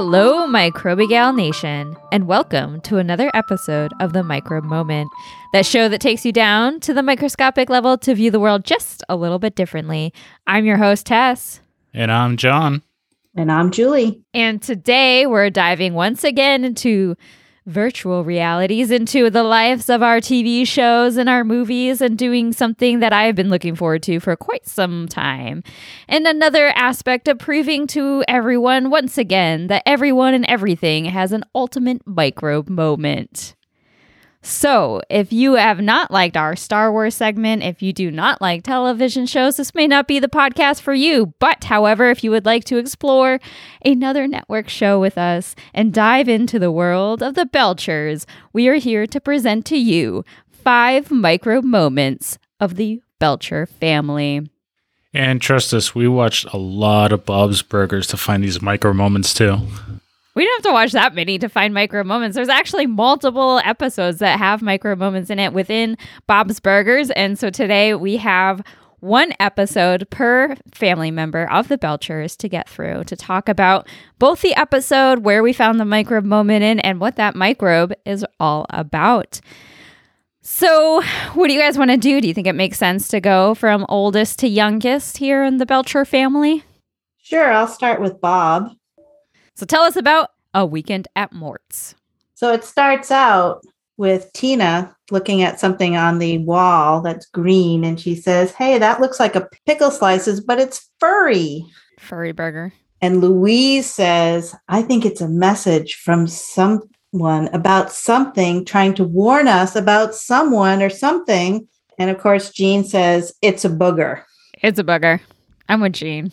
[0.00, 5.10] Hello, Microbigal Nation, and welcome to another episode of the Micro Moment,
[5.52, 9.02] that show that takes you down to the microscopic level to view the world just
[9.08, 10.14] a little bit differently.
[10.46, 11.62] I'm your host, Tess.
[11.92, 12.82] And I'm Jon.
[13.34, 14.22] And I'm Julie.
[14.32, 17.16] And today we're diving once again into
[17.68, 23.00] virtual realities into the lives of our TV shows and our movies and doing something
[23.00, 25.62] that I've been looking forward to for quite some time.
[26.08, 31.44] And another aspect of proving to everyone once again that everyone and everything has an
[31.54, 33.54] ultimate microbe moment.
[34.48, 38.62] So, if you have not liked our Star Wars segment, if you do not like
[38.62, 41.34] television shows, this may not be the podcast for you.
[41.38, 43.40] But, however, if you would like to explore
[43.84, 48.24] another network show with us and dive into the world of the Belchers,
[48.54, 54.48] we are here to present to you five micro moments of the Belcher family.
[55.12, 59.34] And trust us, we watched a lot of Bob's Burgers to find these micro moments
[59.34, 59.58] too.
[60.38, 62.36] We don't have to watch that many to find micro moments.
[62.36, 67.10] There's actually multiple episodes that have micro moments in it within Bob's Burgers.
[67.10, 68.62] And so today we have
[69.00, 73.88] one episode per family member of the Belchers to get through to talk about
[74.20, 78.24] both the episode, where we found the microbe moment in, and what that microbe is
[78.38, 79.40] all about.
[80.40, 81.02] So,
[81.34, 82.20] what do you guys want to do?
[82.20, 85.66] Do you think it makes sense to go from oldest to youngest here in the
[85.66, 86.62] Belcher family?
[87.20, 88.77] Sure, I'll start with Bob.
[89.58, 91.96] So tell us about A Weekend at Mort's.
[92.36, 93.64] So it starts out
[93.96, 99.00] with Tina looking at something on the wall that's green and she says, Hey, that
[99.00, 101.66] looks like a pickle slices, but it's furry.
[101.98, 102.72] Furry burger.
[103.02, 109.48] And Louise says, I think it's a message from someone about something trying to warn
[109.48, 111.66] us about someone or something.
[111.98, 114.22] And of course, Gene says, It's a booger.
[114.62, 115.18] It's a booger.
[115.68, 116.30] I'm with Gene.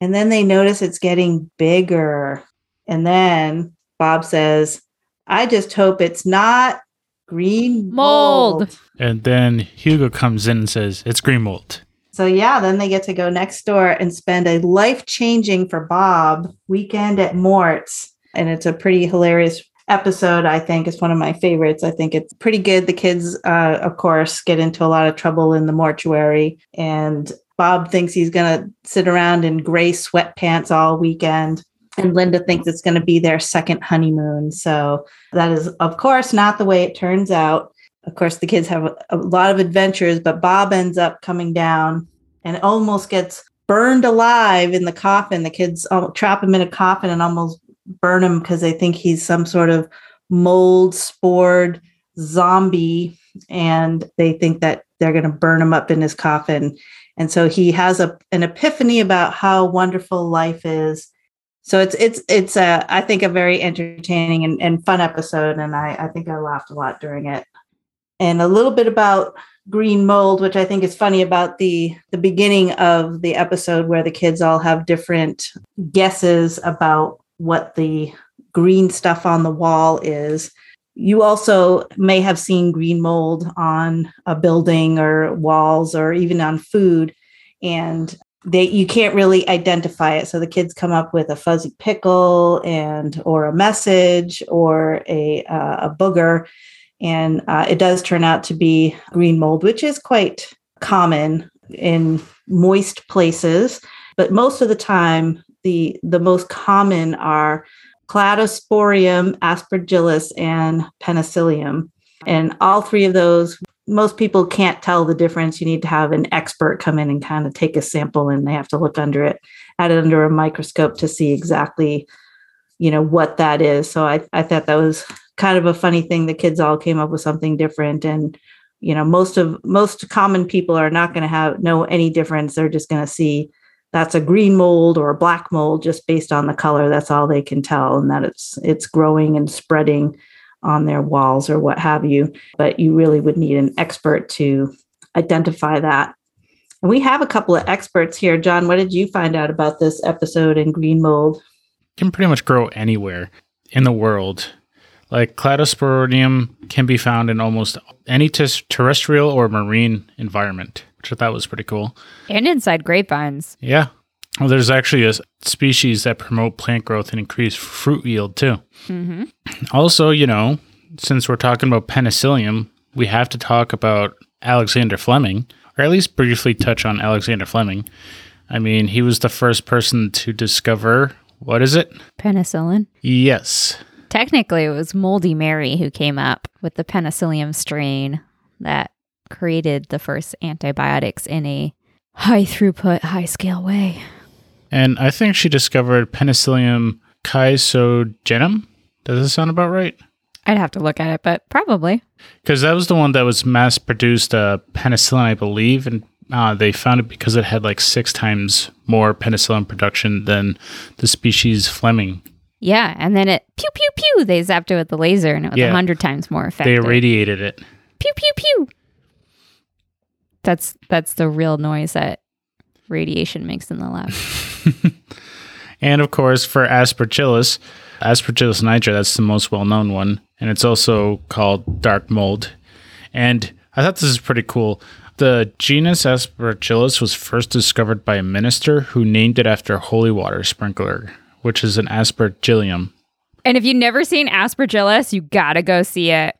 [0.00, 2.44] And then they notice it's getting bigger.
[2.88, 4.82] And then Bob says,
[5.26, 6.80] I just hope it's not
[7.28, 8.60] green mold.
[8.60, 8.78] mold.
[8.98, 11.82] And then Hugo comes in and says, It's green mold.
[12.12, 15.84] So, yeah, then they get to go next door and spend a life changing for
[15.84, 18.12] Bob weekend at Mort's.
[18.34, 20.88] And it's a pretty hilarious episode, I think.
[20.88, 21.84] It's one of my favorites.
[21.84, 22.86] I think it's pretty good.
[22.86, 26.58] The kids, uh, of course, get into a lot of trouble in the mortuary.
[26.74, 31.62] And Bob thinks he's going to sit around in gray sweatpants all weekend
[31.98, 34.52] and Linda thinks it's going to be their second honeymoon.
[34.52, 37.72] So that is, of course, not the way it turns out.
[38.04, 42.06] Of course, the kids have a, lot of adventures, but Bob ends up coming down
[42.44, 45.42] and almost gets burned alive in the coffin.
[45.42, 47.60] The kids uh, trap him in a coffin and almost
[48.00, 49.88] burn him because they think he's some sort of
[50.30, 51.80] mold spored
[52.18, 56.76] zombie and they think that they're going to burn him up in his coffin.
[57.16, 61.08] And so he has a, an epiphany about how wonderful life is
[61.68, 65.76] so it's it's it's a I think a very entertaining and, and fun episode, and
[65.76, 67.44] I I think I laughed a lot during it.
[68.18, 69.36] And a little bit about
[69.68, 74.02] green mold, which I think is funny about the the beginning of the episode where
[74.02, 75.48] the kids all have different
[75.92, 78.14] guesses about what the
[78.52, 80.50] green stuff on the wall is.
[80.94, 86.58] You also may have seen green mold on a building or walls or even on
[86.58, 87.14] food.
[87.62, 90.28] And they you can't really identify it.
[90.28, 95.44] So the kids come up with a fuzzy pickle and or a message or a
[95.44, 96.46] uh, a booger.
[97.00, 100.50] And uh, it does turn out to be green mold which is quite
[100.80, 103.80] common in moist places.
[104.16, 107.64] But most of the time the the most common are
[108.08, 111.90] cladosporium aspergillus and penicillium.
[112.26, 115.60] And all three of those most people can't tell the difference.
[115.60, 118.46] You need to have an expert come in and kind of take a sample and
[118.46, 119.40] they have to look under it,
[119.78, 122.06] at it under a microscope to see exactly,
[122.78, 123.90] you know, what that is.
[123.90, 125.04] So I, I thought that was
[125.36, 126.26] kind of a funny thing.
[126.26, 128.04] The kids all came up with something different.
[128.04, 128.38] And,
[128.80, 132.54] you know, most of most common people are not going to have know any difference.
[132.54, 133.50] They're just going to see
[133.92, 136.88] that's a green mold or a black mold just based on the color.
[136.88, 140.16] That's all they can tell, and that it's it's growing and spreading
[140.62, 142.32] on their walls or what have you.
[142.56, 144.74] But you really would need an expert to
[145.16, 146.14] identify that.
[146.82, 148.38] And we have a couple of experts here.
[148.38, 151.42] Jon, what did you find out about this episode in green mold?
[151.98, 153.30] can pretty much grow anywhere
[153.70, 154.54] in the world.
[155.10, 157.76] Like cladosporidium can be found in almost
[158.06, 161.96] any t- terrestrial or marine environment, which I thought was pretty cool.
[162.28, 163.56] And inside grapevines.
[163.60, 163.88] Yeah.
[164.38, 165.12] Well, there's actually a
[165.42, 168.58] species that promote plant growth and increase fruit yield too.
[168.86, 169.24] Mm-hmm.
[169.72, 170.58] Also, you know,
[170.98, 175.46] since we're talking about penicillium, we have to talk about Alexander Fleming,
[175.76, 177.88] or at least briefly touch on Alexander Fleming.
[178.50, 181.92] I mean, he was the first person to discover What is it?
[182.18, 182.86] Penicillin.
[183.00, 183.76] Yes.
[184.08, 188.20] Technically, it was Moldy Mary who came up with the penicillium strain
[188.60, 188.92] that
[189.30, 191.74] created the first antibiotics in a
[192.14, 194.02] high throughput, high scale way.
[194.70, 198.66] And I think she discovered Penicillium chrysogenum.
[199.04, 199.98] Does this sound about right?
[200.46, 202.02] I'd have to look at it, but probably.
[202.42, 206.54] Because that was the one that was mass produced uh, penicillin, I believe, and uh,
[206.54, 210.58] they found it because it had like six times more penicillin production than
[210.98, 212.22] the species Fleming.
[212.60, 214.24] Yeah, and then it pew pew pew.
[214.24, 215.70] They zapped it with the laser, and it was a Yeah.
[215.70, 216.82] hundred times more effective.
[216.82, 217.60] They irradiated it.
[218.00, 218.68] pew pew pew.
[220.42, 222.20] That's that's the real noise that
[222.88, 224.10] radiation makes in the lab.
[225.80, 227.58] And of course, for Aspergillus,
[228.00, 230.20] Aspergillus niger, that's the most well known one.
[230.40, 232.52] And it's also called dark mold.
[233.12, 234.80] And I thought this is pretty cool.
[235.16, 240.44] The genus Aspergillus was first discovered by a minister who named it after holy water
[240.44, 241.12] sprinkler,
[241.42, 242.92] which is an aspergillum.
[243.44, 246.36] and if you've never seen Aspergillus, you gotta go see it.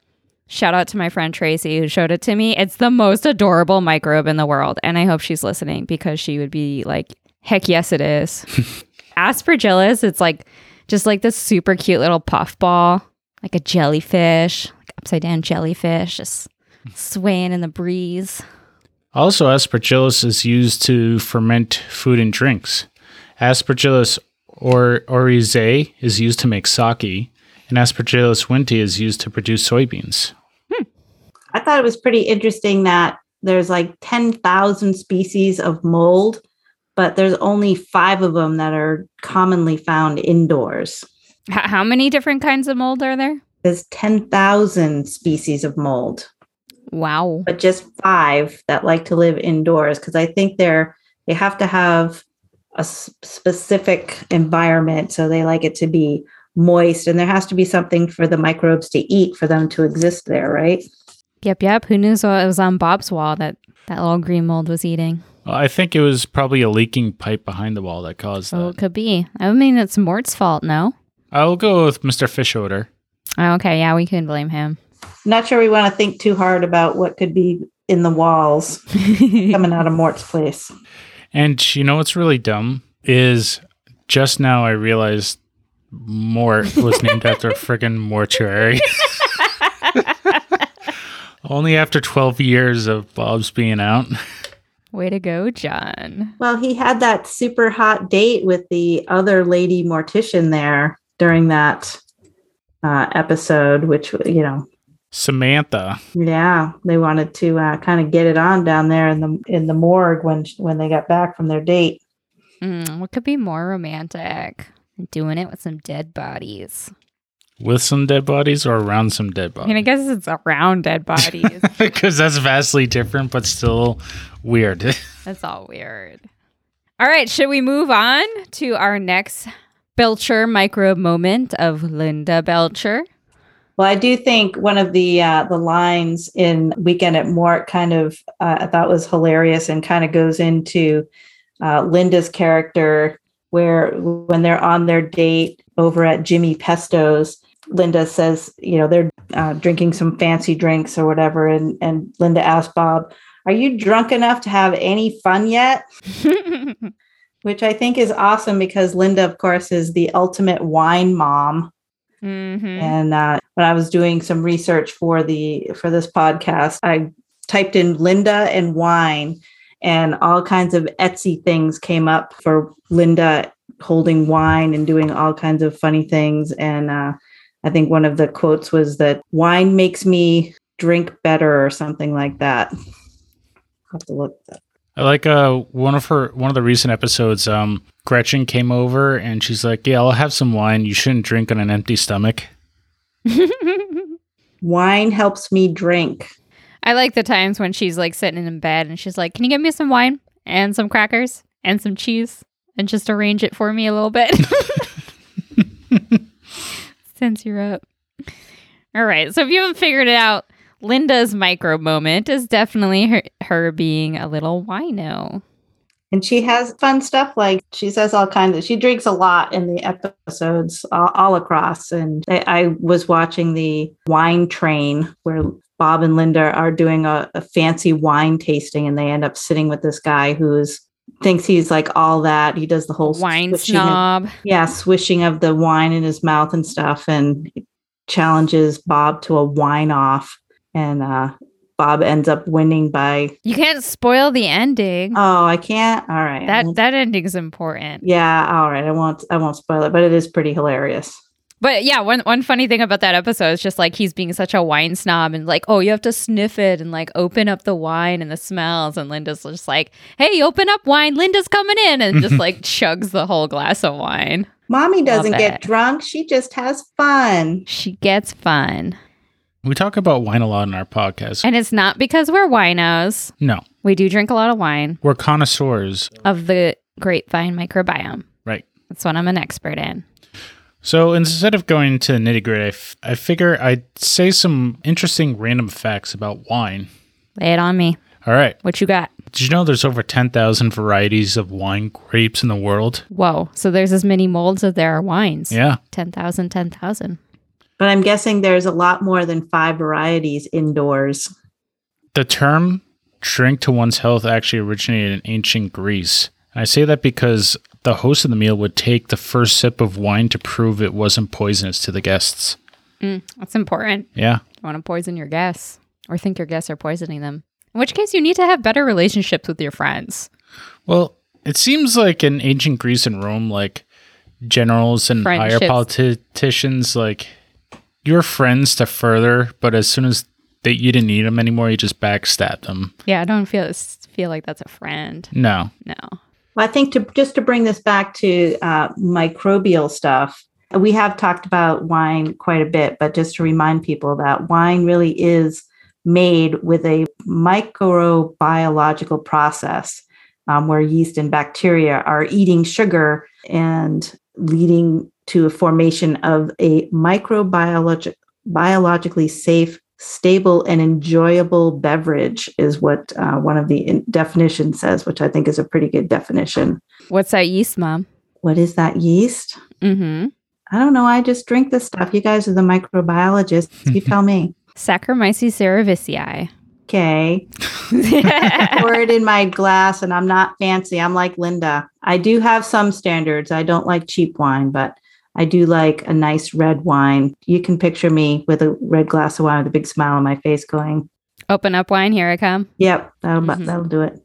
[0.46, 2.56] Shout out to my friend Tracy who showed it to me.
[2.56, 6.38] It's the most adorable microbe in the world, and I hope she's listening because she
[6.38, 8.44] would be like, "Heck yes, it is."
[9.16, 10.46] Aspergillus, it's like
[10.86, 13.02] just like this super cute little puffball,
[13.42, 16.48] like a jellyfish, like upside down jellyfish, just
[16.94, 18.42] swaying in the breeze.
[19.14, 22.86] Also, Aspergillus is used to ferment food and drinks.
[23.40, 27.30] Aspergillus or oryzae is used to make sake,
[27.68, 30.32] and Aspergillus wentii is used to produce soybeans.
[30.72, 30.84] Hmm.
[31.54, 36.40] I thought it was pretty interesting that there's like 10,000 species of mold,
[36.98, 41.04] but there's only five of them that are commonly found indoors.
[41.48, 43.40] How many different kinds of mold are there?
[43.62, 46.28] There's 10,000 species of mold,
[46.90, 47.44] Wow.
[47.46, 50.96] but just five that like to live indoors because I think they're
[51.28, 52.24] they have to have
[52.74, 56.24] a specific environment so they like it to be
[56.56, 59.84] moist and there has to be something for the microbes to eat for them to
[59.84, 60.82] exist there, right?
[61.42, 61.84] Yep, yep.
[61.84, 63.56] Who knew what it was on Bob's wall that
[63.86, 65.22] that little green mold was eating?
[65.48, 68.64] Well, I think it was probably a leaking pipe behind the wall that caused Oh,
[68.64, 68.68] that.
[68.68, 69.26] it could be.
[69.40, 70.92] I mean, it's Mort's fault, no?
[71.32, 72.28] I'll go with Mr.
[72.28, 72.90] Fish Odor.
[73.38, 74.76] Oh, okay, yeah, we can blame him.
[75.24, 78.84] Not sure we want to think too hard about what could be in the walls
[79.18, 80.70] coming out of Mort's place.
[81.32, 83.62] And you know what's really dumb is
[84.06, 85.38] just now I realized
[85.90, 88.80] Mort was named after a friggin' mortuary.
[91.44, 94.06] Only after 12 years of Bob's being out.
[94.92, 96.34] Way to go, Jon.
[96.38, 102.00] Well, he had that super hot date with the other lady mortician there during that
[102.82, 104.66] uh, episode, which, you know,
[105.10, 106.00] Samantha.
[106.14, 109.66] yeah, they wanted to uh, kind of get it on down there in the in
[109.66, 112.02] the morgue when when they got back from their date.
[112.62, 114.66] Mm, what could be more romantic
[115.10, 116.90] doing it with some dead bodies?
[117.60, 119.66] With some dead bodies or around some dead bodies?
[119.66, 121.60] I mean, I guess it's around dead bodies.
[121.78, 123.98] Because that's vastly different, but still
[124.42, 124.80] weird.
[125.24, 126.20] That's all weird.
[127.00, 129.46] All right, should we move on to our next
[129.96, 133.04] Belcher micro moment of Linda Belcher?
[133.76, 137.92] Well, I do think one of the uh, the lines in Weekend at Mort kind
[137.92, 141.06] of uh, I thought was hilarious and kind of goes into
[141.62, 147.36] uh, Linda's character, where when they're on their date over at Jimmy Pesto's,
[147.70, 152.42] Linda says, you know, they're uh, drinking some fancy drinks or whatever, and and Linda
[152.42, 153.12] asks Bob,
[153.46, 155.84] "Are you drunk enough to have any fun yet?"
[157.42, 161.70] Which I think is awesome because Linda, of course, is the ultimate wine mom.
[162.20, 167.10] hmm And uh, when I was doing some research for the for this podcast, I
[167.46, 169.40] typed in Linda and wine,
[169.82, 175.34] and all kinds of Etsy things came up for Linda holding wine and doing all
[175.34, 176.52] kinds of funny things.
[176.52, 177.12] And uh,
[177.68, 182.14] I think one of the quotes was that wine makes me drink better or something
[182.14, 182.72] like that.
[182.72, 182.84] I'll
[183.92, 184.60] have to look that.
[184.96, 187.46] I like uh one of her one of the recent episodes.
[187.46, 190.86] Um, Gretchen came over and she's like, "Yeah, I'll have some wine.
[190.86, 192.44] You shouldn't drink on an empty stomach."
[194.62, 196.30] Wine helps me drink.
[196.84, 199.50] I like the times when she's like sitting in bed and she's like, Can you
[199.50, 202.42] get me some wine and some crackers and some cheese
[202.78, 204.30] and just arrange it for me a little bit?
[207.18, 207.82] Since you're up.
[208.94, 209.34] All right.
[209.34, 210.46] So if you haven't figured it out,
[210.80, 215.42] Linda's micro moment is definitely her, her being a little wino.
[216.10, 219.52] And she has fun stuff like she says all kinds of, she drinks a lot
[219.52, 221.92] in the episodes all, all across.
[221.92, 225.42] And I, I was watching the wine train where
[225.78, 229.68] Bob and Linda are doing a, a fancy wine tasting and they end up sitting
[229.68, 230.80] with this guy who's
[231.22, 232.56] thinks he's like all that.
[232.56, 234.28] He does the whole Wine swishing of- snob.
[234.44, 237.50] yeah, swishing of the wine in his mouth and stuff, and
[238.06, 240.38] challenges Bob to a wine off,
[240.74, 241.30] and uh,
[241.76, 243.36] Bob ends up winning by.
[243.44, 245.14] You can't spoil the ending.
[245.16, 246.08] Oh, I can't.
[246.08, 248.02] All right, that that ending's important.
[248.04, 248.84] yeah, all right.
[248.84, 249.24] I won't.
[249.30, 251.16] I won't spoil it, but it is pretty hilarious.
[251.60, 254.54] But yeah, one one funny thing about that episode is just like he's being such
[254.54, 257.62] a wine snob and like, oh, you have to sniff it and like open up
[257.62, 258.96] the wine and the smells.
[258.96, 261.16] And Linda's just like, hey, open up wine.
[261.16, 264.46] Linda's coming in and just like chugs the whole glass of wine.
[264.68, 267.64] Mommy doesn't get drunk; she just has fun.
[267.66, 268.96] She gets fun.
[269.64, 271.44] We talk about wine a lot in our podcast.
[271.44, 273.32] And it's not because we're winos.
[273.40, 276.08] no, We do drink a lot of wine we're connoisseurs.
[276.24, 278.24] of the grapevine microbiome.
[278.44, 278.64] Right.
[278.88, 280.04] That's what I'm an expert in.
[280.88, 285.36] So instead of going to nitty gritty, I, f- I figure I'd say some interesting
[285.36, 286.88] random facts about wine.
[287.38, 287.98] Lay it on me.
[288.26, 288.56] All right.
[288.62, 289.10] What you got?
[289.32, 293.04] Did you know there's over 10,000 varieties of wine grapes in the world?
[293.10, 293.50] Whoa.
[293.52, 295.52] So there's as many molds as there are wines.
[295.52, 295.76] Yeah.
[295.90, 297.18] 10,000, 10,000.
[297.78, 301.28] But I'm guessing there's a lot more than five varieties indoors.
[302.14, 302.80] The term
[303.20, 306.30] drink to one's health actually originated in ancient Greece.
[306.58, 309.96] I say that because the host of the meal would take the first sip of
[309.96, 312.56] wine to prove it wasn't poisonous to the guests.
[313.00, 314.08] Mm, that's important.
[314.14, 314.38] Yeah.
[314.56, 317.44] You want to poison your guests or think your guests are poisoning them.
[317.74, 320.30] In which case, you need to have better relationships with your friends.
[320.84, 323.84] Well, it seems like in ancient Greece and Rome, like
[324.48, 327.28] generals and higher politicians, like
[328.04, 330.24] you're friends to further, but as soon as
[330.64, 332.94] they, you didn't need them anymore, you just backstab them.
[333.06, 335.28] Yeah, I don't feel feel like that's a friend.
[335.32, 335.70] No.
[335.86, 335.94] No.
[336.58, 340.44] Well, I think to just to bring this back to uh, microbial stuff,
[340.76, 344.84] we have talked about wine quite a bit, but just to remind people that wine
[344.84, 345.62] really is
[346.04, 350.02] made with a microbiological process
[350.48, 356.88] um, where yeast and bacteria are eating sugar and leading to a formation of a
[356.88, 358.14] microbiologic
[358.46, 365.04] biologically safe stable and enjoyable beverage is what uh, one of the in- definitions says
[365.04, 366.80] which i think is a pretty good definition.
[367.08, 368.06] What's that yeast, mom?
[368.42, 369.58] what is that yeast?
[369.80, 370.26] Mm-hmm.
[370.70, 371.04] i don't know.
[371.04, 372.14] I just drink this stuff.
[372.14, 373.92] You guys are the microbiologists.
[373.94, 374.54] You tell me.
[374.76, 376.48] Saccharomyces cerevisiae.
[376.84, 377.48] okay.
[378.80, 381.00] Pour it in my glass and i'm not fancy.
[381.00, 381.88] I'm like linda.
[382.04, 383.50] I do have some standards.
[383.50, 384.96] I don't like cheap wine but
[385.38, 389.38] i do like a nice red wine you can picture me with a red glass
[389.38, 391.08] of wine with a big smile on my face going
[391.48, 392.68] Open up wine, here I come.
[392.76, 393.64] yep that'll, Mhm.
[393.64, 394.20] that'll do it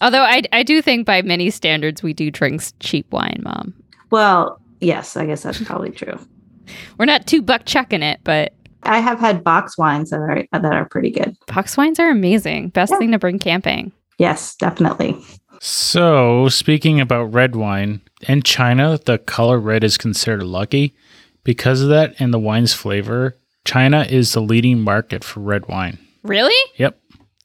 [0.00, 3.74] Although I, I do think by many standards we do drink cheap wine, mom.
[4.10, 6.18] well yes i guess that's probably true
[6.98, 8.54] We're not two buck chucking it, but
[8.84, 12.68] i have had box wines that are that are pretty good box wines are amazing.
[12.70, 12.98] Best Yeah.
[12.98, 13.92] thing to bring camping.
[14.18, 15.16] yes definitely
[15.60, 20.94] So, speaking about red wine, in China, the color red is considered lucky.
[21.44, 25.98] Because of that and the wine's flavor, China is the leading market for red wine.
[26.22, 26.54] Really?
[26.76, 26.98] Yep.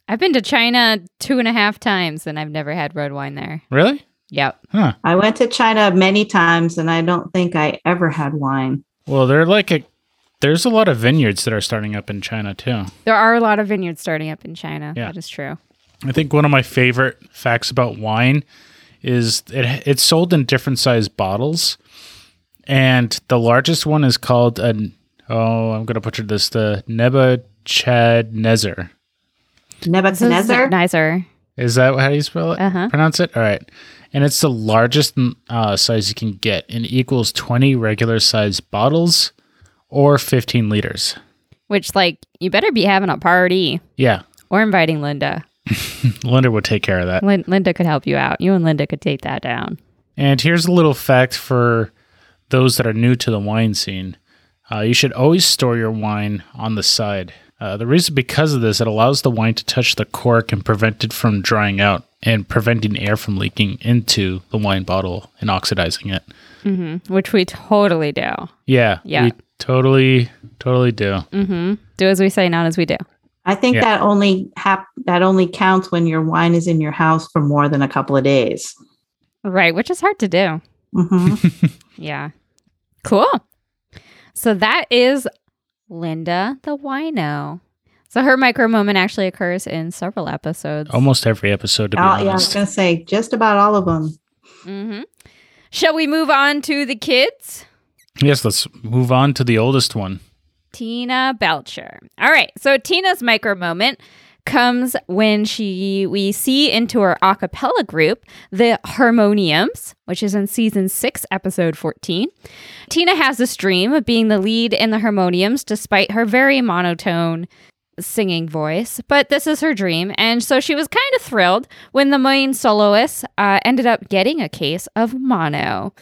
[0.08, 3.36] I've been to China two and a half times and I've never had red wine
[3.36, 3.62] there.
[3.72, 4.06] Really?
[4.30, 4.60] Yep.
[4.72, 4.94] Huh.
[5.06, 9.26] i went to china many times and i don't think i ever had wine Well,
[9.26, 9.86] they're like a
[10.42, 12.84] there's a lot of vineyards that are starting up in China too.
[13.06, 14.94] There are a lot of vineyards starting up in China.
[14.96, 15.08] Yeah.
[15.08, 15.58] That is true.
[16.04, 18.44] I think one of my favorite facts about wine
[19.02, 21.78] is it it's sold in different size bottles,
[22.66, 24.74] and the largest one is called a
[25.30, 28.92] oh I'm gonna butcher this the Nebuchadnezzar.
[29.86, 31.26] nebuchadnezzar Nebuchadnezzar.
[31.58, 32.60] Is that how you spell it?
[32.60, 32.90] Uh huh.
[32.90, 33.62] Pronounce it all right.
[34.14, 35.16] And it's the largest
[35.50, 39.34] uh, size you can get, and equals 20 regular size bottles
[39.90, 41.16] or 15 liters.
[41.68, 45.44] Which, like, you better be having a party Yeah, or inviting Linda.
[46.24, 47.24] Linda would take care of that.
[47.24, 48.42] Lin- Linda could help you out.
[48.42, 49.80] You and Linda could take that down.
[50.16, 51.92] And here's a little fact for
[52.50, 54.18] those that are new to the wine scene.
[54.72, 57.34] Uh, you should always store your wine on the side.
[57.60, 60.64] Uh, the reason because of this, it allows the wine to touch the cork and
[60.66, 65.50] prevent it from drying out and preventing air from leaking into the wine bottle and
[65.50, 66.24] oxidizing it.
[66.64, 67.12] Mm-hmm.
[67.14, 68.30] Which we totally do.
[68.66, 69.26] Yeah, Yeah.
[69.26, 71.20] we totally, totally do.
[71.32, 71.74] Mm-hmm.
[71.98, 72.98] Do as we say, not as we do.
[73.48, 73.82] I think Yeah.
[73.82, 77.68] that only hap- that only counts when your wine is in your house for more
[77.70, 78.76] than a couple of days.
[79.44, 80.62] Right, which is hard to do.
[80.94, 81.36] hmm
[81.98, 82.30] Yeah.
[83.04, 83.28] Cool.
[84.34, 85.28] So that is
[85.90, 87.62] Linda the wino.
[88.10, 90.90] So her micro moment actually occurs in several episodes.
[90.94, 93.76] Almost every episode, to be Oh, yeah, I was going to say just about all
[93.76, 94.18] of them.
[94.64, 95.02] hmm
[95.72, 97.66] Shall we move on to the kids?
[98.22, 100.20] Yes, let's move on to the oldest one.
[100.78, 101.98] Tina Belcher.
[102.20, 102.52] All right.
[102.56, 104.00] So Tina's micro moment
[104.46, 110.46] comes when she we see into her a cappella group, the Harmoniums, which is in
[110.46, 112.28] season 6, episode 14.
[112.90, 117.48] Tina has this dream of being the lead in the Harmoniums despite her very monotone
[118.00, 120.14] singing voice, but this is her dream.
[120.16, 124.42] And so she was kind of thrilled when the main soloist uh, ended up getting
[124.42, 125.96] a case of mono.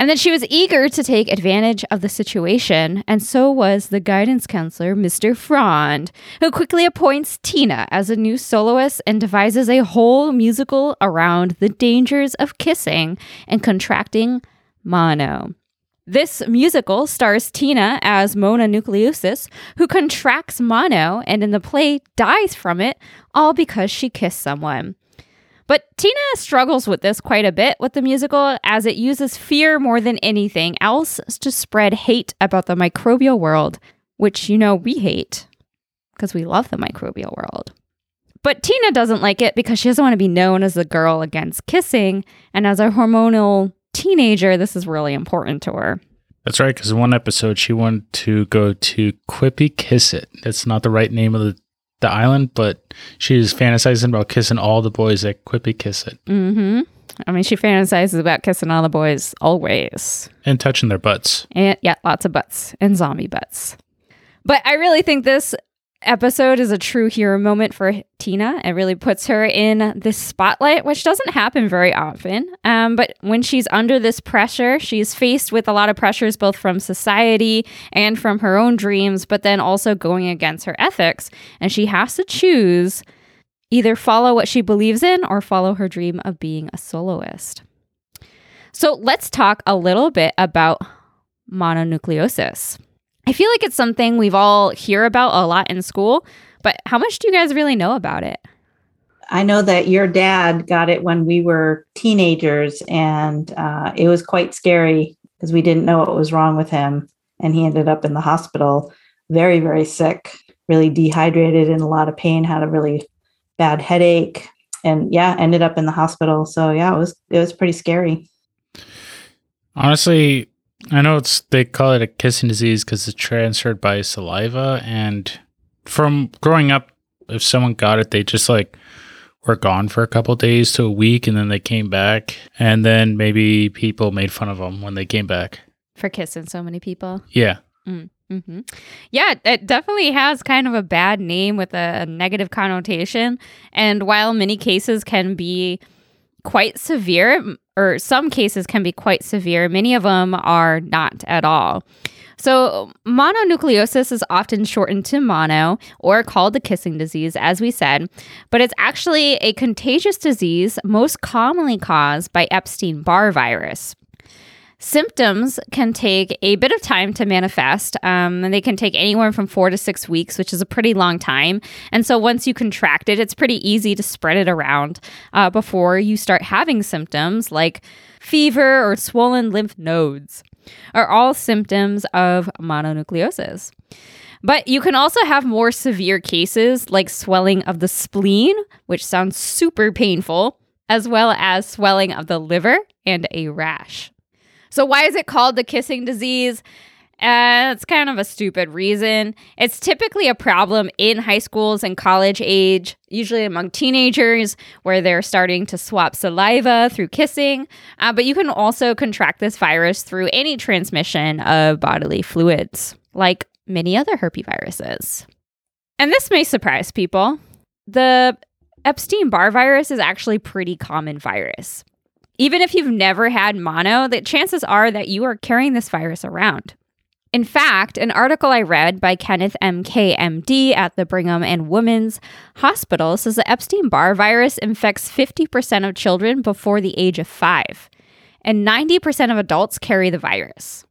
[0.00, 4.00] And that she was eager to take advantage of the situation, and so was the
[4.00, 5.36] guidance counselor, Mr.
[5.36, 11.50] Frond, who quickly appoints Tina as a new soloist and devises a whole musical around
[11.60, 14.40] the dangers of kissing and contracting
[14.82, 15.52] mono.
[16.06, 22.54] This musical stars Tina as Mona Nucleosis, who contracts mono and in the play dies
[22.54, 22.96] from it,
[23.34, 24.94] all because she kissed someone.
[25.70, 29.78] But Tina struggles with this quite a bit with the musical as it uses fear
[29.78, 33.78] more than anything else to spread hate about the microbial world,
[34.16, 35.46] which you know we hate
[36.12, 37.72] because we love the microbial world.
[38.42, 41.22] But Tina doesn't like it because she doesn't want to be known as the girl
[41.22, 46.00] against kissing, and as a hormonal teenager, this is really important to her.
[46.44, 50.30] That's right, because in one episode she wanted to go to Quippy Kiss It.
[50.42, 51.56] That's not the right name of the,
[52.00, 56.80] the island, but she's fantasizing about kissing all the boys that Quippy Kiss It Mm-hmm.
[57.26, 60.30] I mean, she fantasizes about kissing all the boys always.
[60.46, 61.46] and touching their butts.
[61.52, 63.76] And yeah, lots of butts and zombie butts.
[64.44, 65.54] But I really think this
[66.02, 68.60] episode is a true hero moment for Tina.
[68.64, 72.48] It really puts her in the spotlight, which doesn't happen very often.
[72.64, 76.56] Um, but when she's under this pressure, she's faced with a lot of pressures, both
[76.56, 81.30] from society and from her own dreams, but then also going against her ethics.
[81.60, 83.02] And she has to choose
[83.70, 87.62] either follow what she believes in or follow her dream of being a soloist.
[88.72, 90.80] So let's talk a little bit about
[91.52, 92.78] mononucleosis.
[93.26, 96.26] I feel like it's something we've all hear about a lot in school,
[96.62, 98.38] but how much do you guys really know about it?
[99.30, 104.22] I know that your dad got it when we were teenagers, and uh, it was
[104.22, 107.08] quite scary because we didn't know what was wrong with him.
[107.38, 108.92] And he ended up in the hospital,
[109.30, 110.36] very, very sick,
[110.68, 113.06] really dehydrated, in a lot of pain, had a really
[113.56, 114.48] bad headache,
[114.84, 116.44] and yeah, ended up in the hospital.
[116.44, 118.28] So yeah, it was it was pretty scary.
[119.76, 120.49] Honestly,
[120.90, 125.38] I know it's they call it a kissing disease because it's transferred by saliva, and
[125.84, 126.90] from growing up,
[127.28, 128.76] if someone got it, they just like
[129.46, 132.84] were gone for a couple days to a week, and then they came back, and
[132.84, 135.60] then maybe people made fun of them when they came back.
[135.96, 137.22] For kissing so many people?
[137.28, 138.60] Yeah, hmm
[139.10, 143.38] Yeah, it definitely has kind of a bad name with a negative connotation.
[143.72, 145.80] And while many cases can be
[146.44, 151.44] quite severe, or some cases can be quite severe, many of them are not at
[151.44, 151.82] all.
[152.38, 158.08] So, mononucleosis is often shortened to mono or called the kissing disease, as we said,
[158.50, 163.94] but it's actually a contagious disease most commonly caused by Epstein Barr virus.
[164.82, 169.30] Symptoms can take a bit of time to manifest, um, and they can take anywhere
[169.30, 171.60] from four to six weeks, which is a pretty long time.
[171.92, 174.98] And so, once you contract it, it's pretty easy to spread it around
[175.34, 177.82] uh, before you start having symptoms like
[178.20, 180.42] fever or swollen lymph nodes,
[180.94, 183.72] are all symptoms of mononucleosis.
[184.42, 189.36] But you can also have more severe cases like swelling of the spleen, which sounds
[189.36, 194.10] super painful, as well as swelling of the liver and a rash.
[194.70, 196.62] So, why is it called the kissing disease?
[197.20, 199.34] Uh, it's kind of a stupid reason.
[199.58, 205.20] It's typically a problem in high schools and college age, usually among teenagers, where they're
[205.20, 207.68] starting to swap saliva through kissing.
[207.98, 213.46] Uh, but you can also contract this virus through any transmission of bodily fluids, like
[213.66, 215.26] many other herpesviruses.
[215.98, 217.38] And this may surprise people.
[217.86, 218.38] The
[218.86, 221.84] Epstein Barr virus is actually pretty common virus.
[222.40, 226.24] Even if you've never had mono, the chances are that you are carrying this virus
[226.24, 226.74] around.
[227.34, 230.16] In fact, an article I read by Kenneth M.K.
[230.16, 232.18] MD at the Brigham and Women's
[232.56, 237.90] Hospital says the Epstein Barr virus infects 50% of children before the age of five,
[238.40, 240.86] and 90% of adults carry the virus.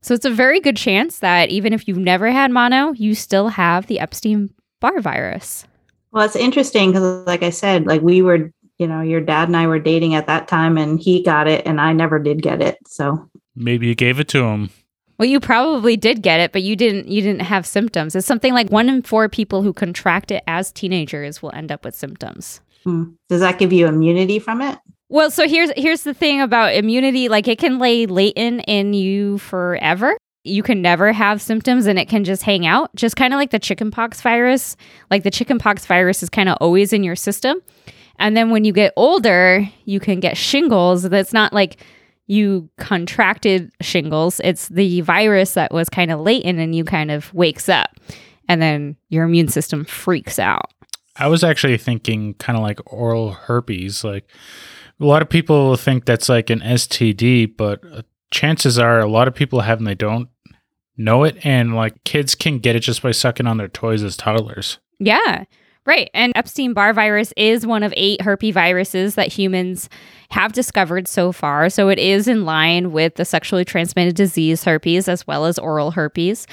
[0.00, 3.48] So it's a very good chance that even if you've never had mono, you still
[3.48, 5.66] have the Epstein Barr virus.
[6.12, 9.56] Well, it's interesting because, like I said, like we were, you know, your dad and
[9.56, 12.60] I were dating at that time, and he got it, and I never did get
[12.60, 12.78] it.
[12.86, 14.70] So maybe you gave it to him.
[15.16, 18.16] Well, you probably did get it, but you didn't you didn't have symptoms.
[18.16, 21.84] It's something like 1 in 4 people who contract it as teenagers will end up
[21.84, 22.60] with symptoms.
[22.82, 23.04] hmm.
[23.28, 24.78] does that give you immunity from it?
[25.08, 29.38] Well, so here's here's the thing about immunity, like it can lay latent in you
[29.38, 30.16] forever.
[30.44, 33.50] you can never have symptoms and it can just hang out, just kind of like
[33.50, 34.76] the chickenpox virus.
[35.10, 37.62] Like the chickenpox virus is kind of always in your system.
[38.18, 41.02] And then when you get older, you can get shingles.
[41.02, 41.78] That's not like
[42.26, 47.32] you contracted shingles, it's the virus that was kind of latent and you kind of
[47.34, 47.90] wakes up.
[48.48, 50.70] And then your immune system freaks out.
[51.16, 54.04] I was actually thinking kind of like oral herpes.
[54.04, 54.28] Like
[55.00, 59.28] a lot of people think that's like an STD, but uh, chances are a lot
[59.28, 60.28] of people have and they don't
[60.96, 61.36] know it.
[61.44, 64.78] And like kids can get it just by sucking on their toys as toddlers.
[64.98, 65.44] Yeah.
[65.86, 66.08] Right.
[66.14, 69.90] And Epstein Barr virus is one of eight herpesviruses that humans
[70.30, 71.68] have discovered so far.
[71.68, 75.90] So it is in line with the sexually transmitted disease herpes as well as oral
[75.90, 76.46] herpes.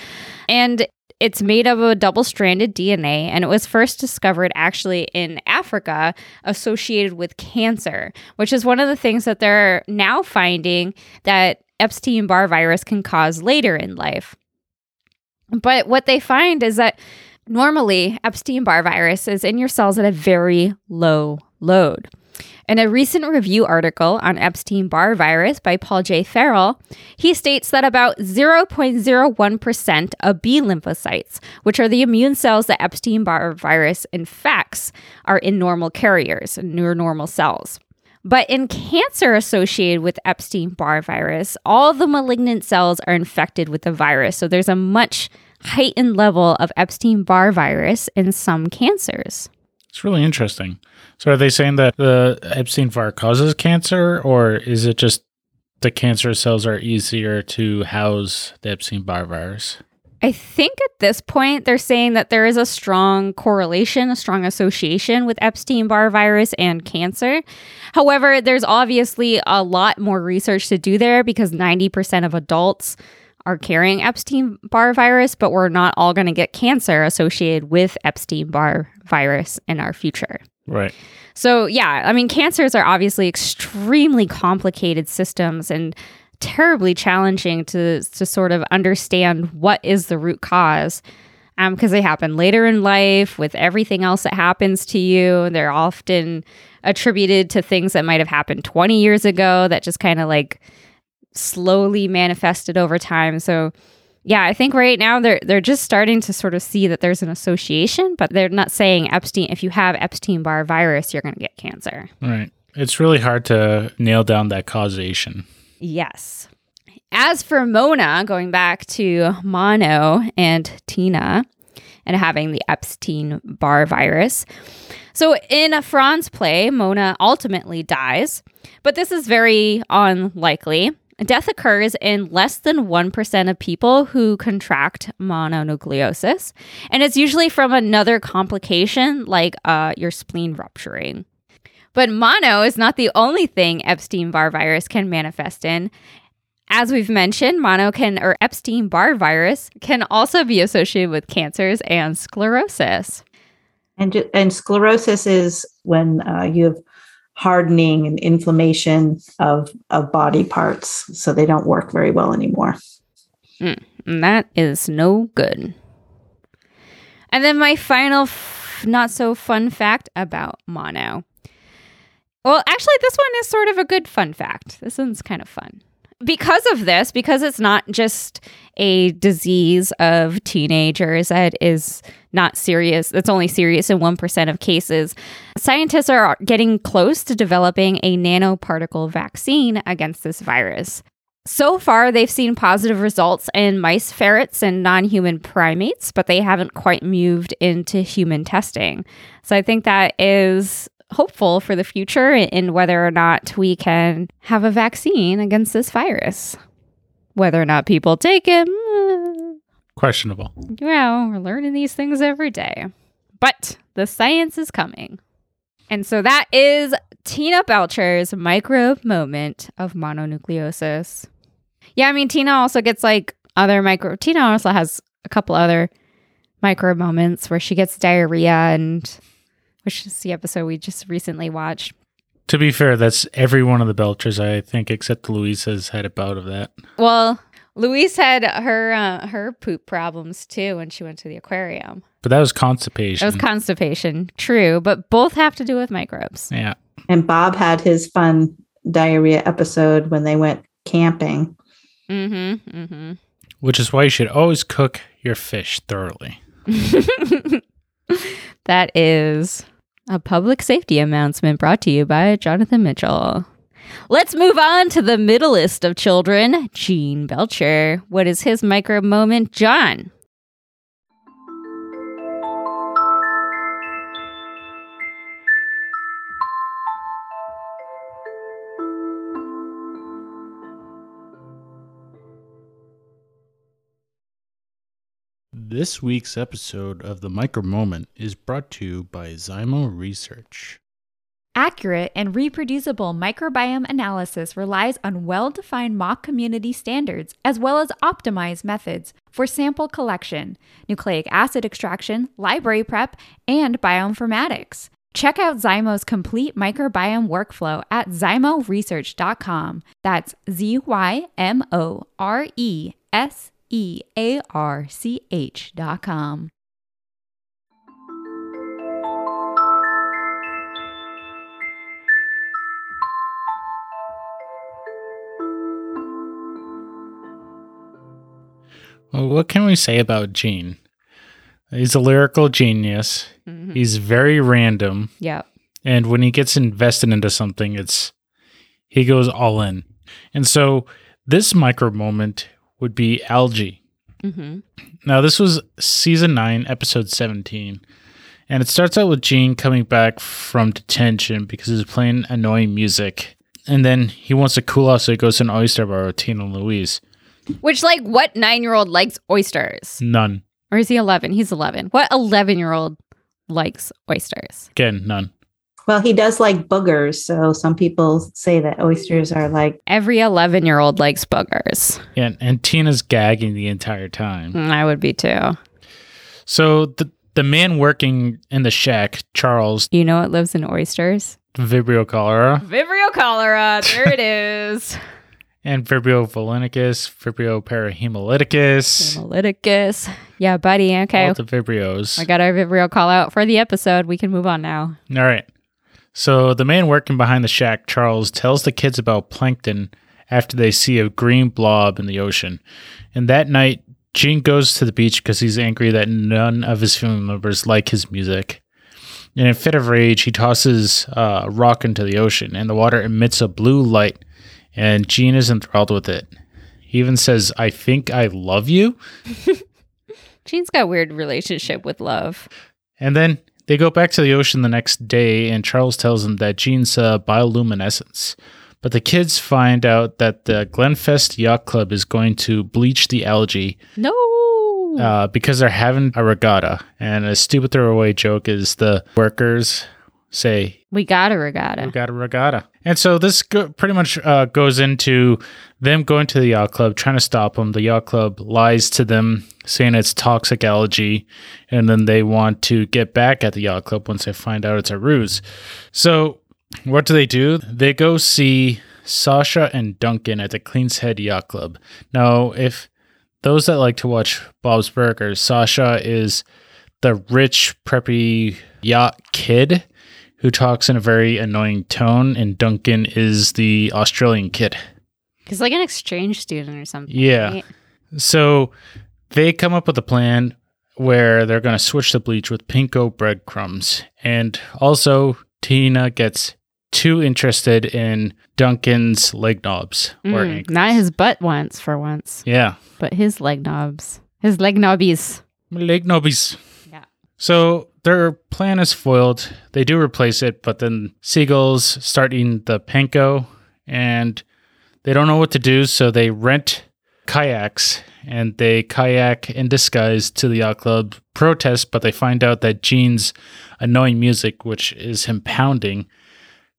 [0.49, 0.85] And
[1.21, 6.15] it's made of a double stranded DNA, and it was first discovered actually in Africa
[6.43, 12.25] associated with cancer, which is one of the things that they're now finding that Epstein
[12.25, 14.35] Barr virus can cause later in life.
[15.49, 16.99] But what they find is that
[17.47, 22.09] normally Epstein Barr virus is in your cells at a very low load.
[22.67, 26.23] In a recent review article on Epstein Barr virus by Paul J.
[26.23, 26.79] Farrell,
[27.17, 33.23] he states that about 0.01% of B lymphocytes, which are the immune cells that Epstein
[33.23, 34.91] Barr virus infects,
[35.25, 37.79] are in normal carriers, near normal cells.
[38.23, 43.81] But in cancer associated with Epstein Barr virus, all the malignant cells are infected with
[43.81, 44.37] the virus.
[44.37, 45.29] So there's a much
[45.63, 49.49] heightened level of Epstein Barr virus in some cancers.
[49.89, 50.79] It's really interesting.
[51.17, 55.23] So, are they saying that the Epstein Barr causes cancer, or is it just
[55.81, 59.77] the cancer cells are easier to house the Epstein Barr virus?
[60.23, 64.45] I think at this point, they're saying that there is a strong correlation, a strong
[64.45, 67.41] association with Epstein Barr virus and cancer.
[67.93, 72.97] However, there's obviously a lot more research to do there because 90% of adults
[73.45, 77.97] are carrying Epstein Barr virus, but we're not all going to get cancer associated with
[78.03, 80.39] Epstein Barr virus in our future.
[80.67, 80.93] Right.
[81.33, 85.95] So, yeah, I mean, cancers are obviously extremely complicated systems and
[86.39, 91.01] terribly challenging to, to sort of understand what is the root cause
[91.57, 95.49] because um, they happen later in life with everything else that happens to you.
[95.51, 96.43] They're often
[96.83, 100.59] attributed to things that might have happened 20 years ago that just kind of like
[101.33, 103.39] slowly manifested over time.
[103.39, 103.71] So
[104.23, 107.23] yeah, I think right now they're they're just starting to sort of see that there's
[107.23, 111.33] an association, but they're not saying Epstein if you have Epstein Barr virus, you're going
[111.33, 112.09] to get cancer.
[112.21, 112.51] Right.
[112.75, 115.45] It's really hard to nail down that causation.
[115.79, 116.47] Yes.
[117.11, 121.43] As for Mona, going back to Mono and Tina
[122.05, 124.45] and having the Epstein Barr virus.
[125.13, 128.43] So in a Frond's play, Mona ultimately dies,
[128.83, 130.91] but this is very unlikely.
[131.25, 136.51] Death occurs in less than 1% of people who contract mononucleosis,
[136.89, 141.25] and it's usually from another complication like uh, your spleen rupturing.
[141.93, 145.91] But mono is not the only thing Epstein Barr virus can manifest in.
[146.69, 151.81] As we've mentioned, mono can or Epstein Barr virus can also be associated with cancers
[151.81, 153.23] and sclerosis.
[153.97, 156.77] And, and sclerosis is when uh, you have
[157.41, 162.75] hardening and inflammation of of body parts so they don't work very well anymore.
[163.59, 165.73] Mm, that is no good.
[167.31, 171.23] And then my final f- not so fun fact about mono.
[172.45, 174.79] Well actually this one is sort of a good fun fact.
[174.79, 175.81] This one's kind of fun.
[176.23, 178.39] Because of this, because it's not just
[178.77, 185.15] a disease of teenagers that is not serious, that's only serious in 1% of cases,
[185.57, 191.03] scientists are getting close to developing a nanoparticle vaccine against this virus.
[191.47, 196.39] So far, they've seen positive results in mice, ferrets, and non human primates, but they
[196.39, 199.05] haven't quite moved into human testing.
[199.41, 204.29] So I think that is hopeful for the future in whether or not we can
[204.39, 206.55] have a vaccine against this virus.
[207.33, 208.67] Whether or not people take it,
[210.01, 210.51] questionable.
[210.81, 212.87] Well, we're learning these things every day.
[213.39, 215.19] But the science is coming.
[215.91, 221.27] And so that is Tina Belcher's microbe moment of mononucleosis.
[221.95, 224.15] Yeah, I mean, Tina also gets like other micro.
[224.15, 225.87] Tina also has a couple other
[226.63, 229.19] micro moments where she gets diarrhea and
[229.83, 231.93] which is the episode we just recently watched.
[232.47, 236.07] To be fair, that's every one of the Belchers, I think, except Louise has had
[236.07, 236.71] a bout of that.
[236.97, 237.39] Well,
[237.75, 242.03] Louise had her uh, her poop problems too when she went to the aquarium.
[242.21, 243.25] But that was constipation.
[243.25, 246.49] It was constipation, true, but both have to do with microbes.
[246.51, 246.75] Yeah.
[247.09, 248.55] And Bob had his fun
[248.89, 251.55] diarrhea episode when they went camping.
[252.09, 252.77] Mm-hmm.
[252.77, 253.11] Mm-hmm.
[253.61, 256.41] which is why you should always cook your fish thoroughly.
[258.65, 259.65] That is
[260.09, 263.45] a public safety announcement brought to you by Jonathan Mitchell.
[264.09, 268.01] Let's move on to the middleest of children, Gene Belcher.
[268.09, 270.11] What is his micro moment, Jon?
[285.53, 290.81] This week's episode of the Micro Moment is brought to you by Zymo Research.
[291.55, 297.91] Accurate and reproducible microbiome analysis relies on well defined mock community standards as well as
[298.01, 303.17] optimized methods for sample collection, nucleic acid extraction, library prep,
[303.49, 304.89] and bioinformatics.
[305.13, 309.83] Check out Zymo's complete microbiome workflow at zymoresearch.com.
[310.03, 316.49] That's Z Y M O R E S E A R C H.com.
[329.11, 330.77] Well, what can we say about Gene?
[331.69, 333.27] He's a lyrical genius.
[333.47, 333.73] Mhm.
[333.73, 335.09] He's very random.
[335.19, 335.47] Yep.
[335.85, 338.11] And when he gets invested into something, it's
[338.89, 339.83] he goes all in.
[340.33, 340.85] And so
[341.25, 343.81] this micro moment would be algae.
[344.23, 344.59] Mm-hmm.
[345.05, 347.81] Now this was season nine, episode seventeen.
[348.49, 353.37] And it starts out with Gene coming back from detention because he's playing annoying music.
[353.65, 356.17] And then he wants to cool off, so he goes to an oyster bar with
[356.17, 356.99] Tina and Louise.
[357.61, 359.99] Which, like, what nine year old likes oysters?
[360.01, 360.43] None.
[360.71, 361.31] Or is he 11?
[361.31, 361.87] He's 11.
[361.87, 362.97] What 11 year old
[363.49, 364.69] likes oysters?
[364.71, 365.31] Again, none.
[365.87, 367.15] Well, he does like boogers.
[367.15, 371.99] So some people say that oysters are like, Every 11 year old likes boogers.
[372.15, 374.53] And and Tina's gagging the entire time.
[374.53, 375.57] Mm, I would be too.
[376.45, 381.37] So the the man working in the shack, Charles You know what lives in oysters?
[381.55, 383.81] Vibrio cholera Vibrio cholera.
[383.83, 384.97] There it is.
[385.63, 390.09] and Vibrio vulnificus, Vibrio parahemolyticus, Hemolyticus.
[390.37, 390.95] Yeah, buddy.
[390.95, 391.27] Okay.
[391.27, 392.19] all the Vibrios.
[392.19, 394.05] I got our Vibrio call out for the episode.
[394.05, 394.97] We can move on now.
[395.15, 395.45] All right.
[396.13, 399.91] So the man working behind the shack, Charles, tells the kids about plankton
[400.29, 402.59] after they see a green blob in the ocean.
[403.13, 406.97] And that night, Gene goes to the beach because he's angry that none of his
[406.97, 408.61] family members like his music.
[409.35, 412.75] In a fit of rage, he tosses uh, a rock into the ocean, and the
[412.75, 414.25] water emits a blue light.
[414.75, 416.27] And Gene is enthralled with it.
[416.79, 418.97] He even says, "I think I love you."
[420.45, 422.49] Gene's got a weird relationship with love.
[422.99, 426.37] And then they go back to the ocean the next day, and Charles tells them
[426.37, 428.35] that Gene's uh, bioluminescence.
[428.81, 433.25] But the kids find out that the Glenfest Yacht Club is going to bleach the
[433.25, 434.11] algae No.
[434.99, 436.79] uh, because they're having a regatta.
[436.99, 439.85] And a stupid throwaway joke is the workers
[440.31, 441.85] say, we got a regatta.
[441.85, 442.67] We got a regatta.
[442.83, 445.37] And so this go- pretty much uh, goes into
[445.79, 447.73] them going to the yacht club, trying to stop them.
[447.73, 451.27] The yacht club lies to them, saying it's toxic algae.
[451.69, 454.79] And then they want to get back at the yacht club once they find out
[454.79, 455.41] it's a ruse.
[455.91, 456.39] So
[456.83, 457.57] what do they do?
[457.59, 461.77] They go see Sasha and Duncan at the Clean's Head Yacht Club.
[462.13, 462.89] Now, if
[463.43, 466.43] those that like to watch Bob's Burgers, Sasha is
[467.01, 469.83] the rich, preppy yacht kid
[470.41, 474.75] who talks in a very annoying tone, and Duncan is the Australian kid.
[475.47, 477.15] He's like an exchange student or something.
[477.15, 477.51] Yeah.
[477.51, 477.65] right?
[478.17, 478.71] So
[479.29, 480.55] they come up with a plan
[480.95, 484.03] where they're going to switch the bleach with panko breadcrumbs.
[484.23, 486.55] And also, Tina gets
[486.91, 492.75] too interested in Duncan's leg knobs Mm, not his butt once for once, Yeah.
[492.99, 494.19] but his leg knobs.
[494.39, 495.41] His leg knobbies.
[495.71, 496.57] Leg knobbies.
[496.91, 497.05] Yeah.
[497.37, 499.53] So their plan is foiled.
[499.73, 503.45] They do replace it, but then seagulls start eating the panko
[503.87, 504.41] and
[505.03, 506.85] they don't know what to do, so they rent
[507.27, 512.61] kayaks and they kayak in disguise to the yacht club protest, but they find out
[512.61, 513.33] that Gene's
[513.79, 516.07] annoying music, which is him pounding,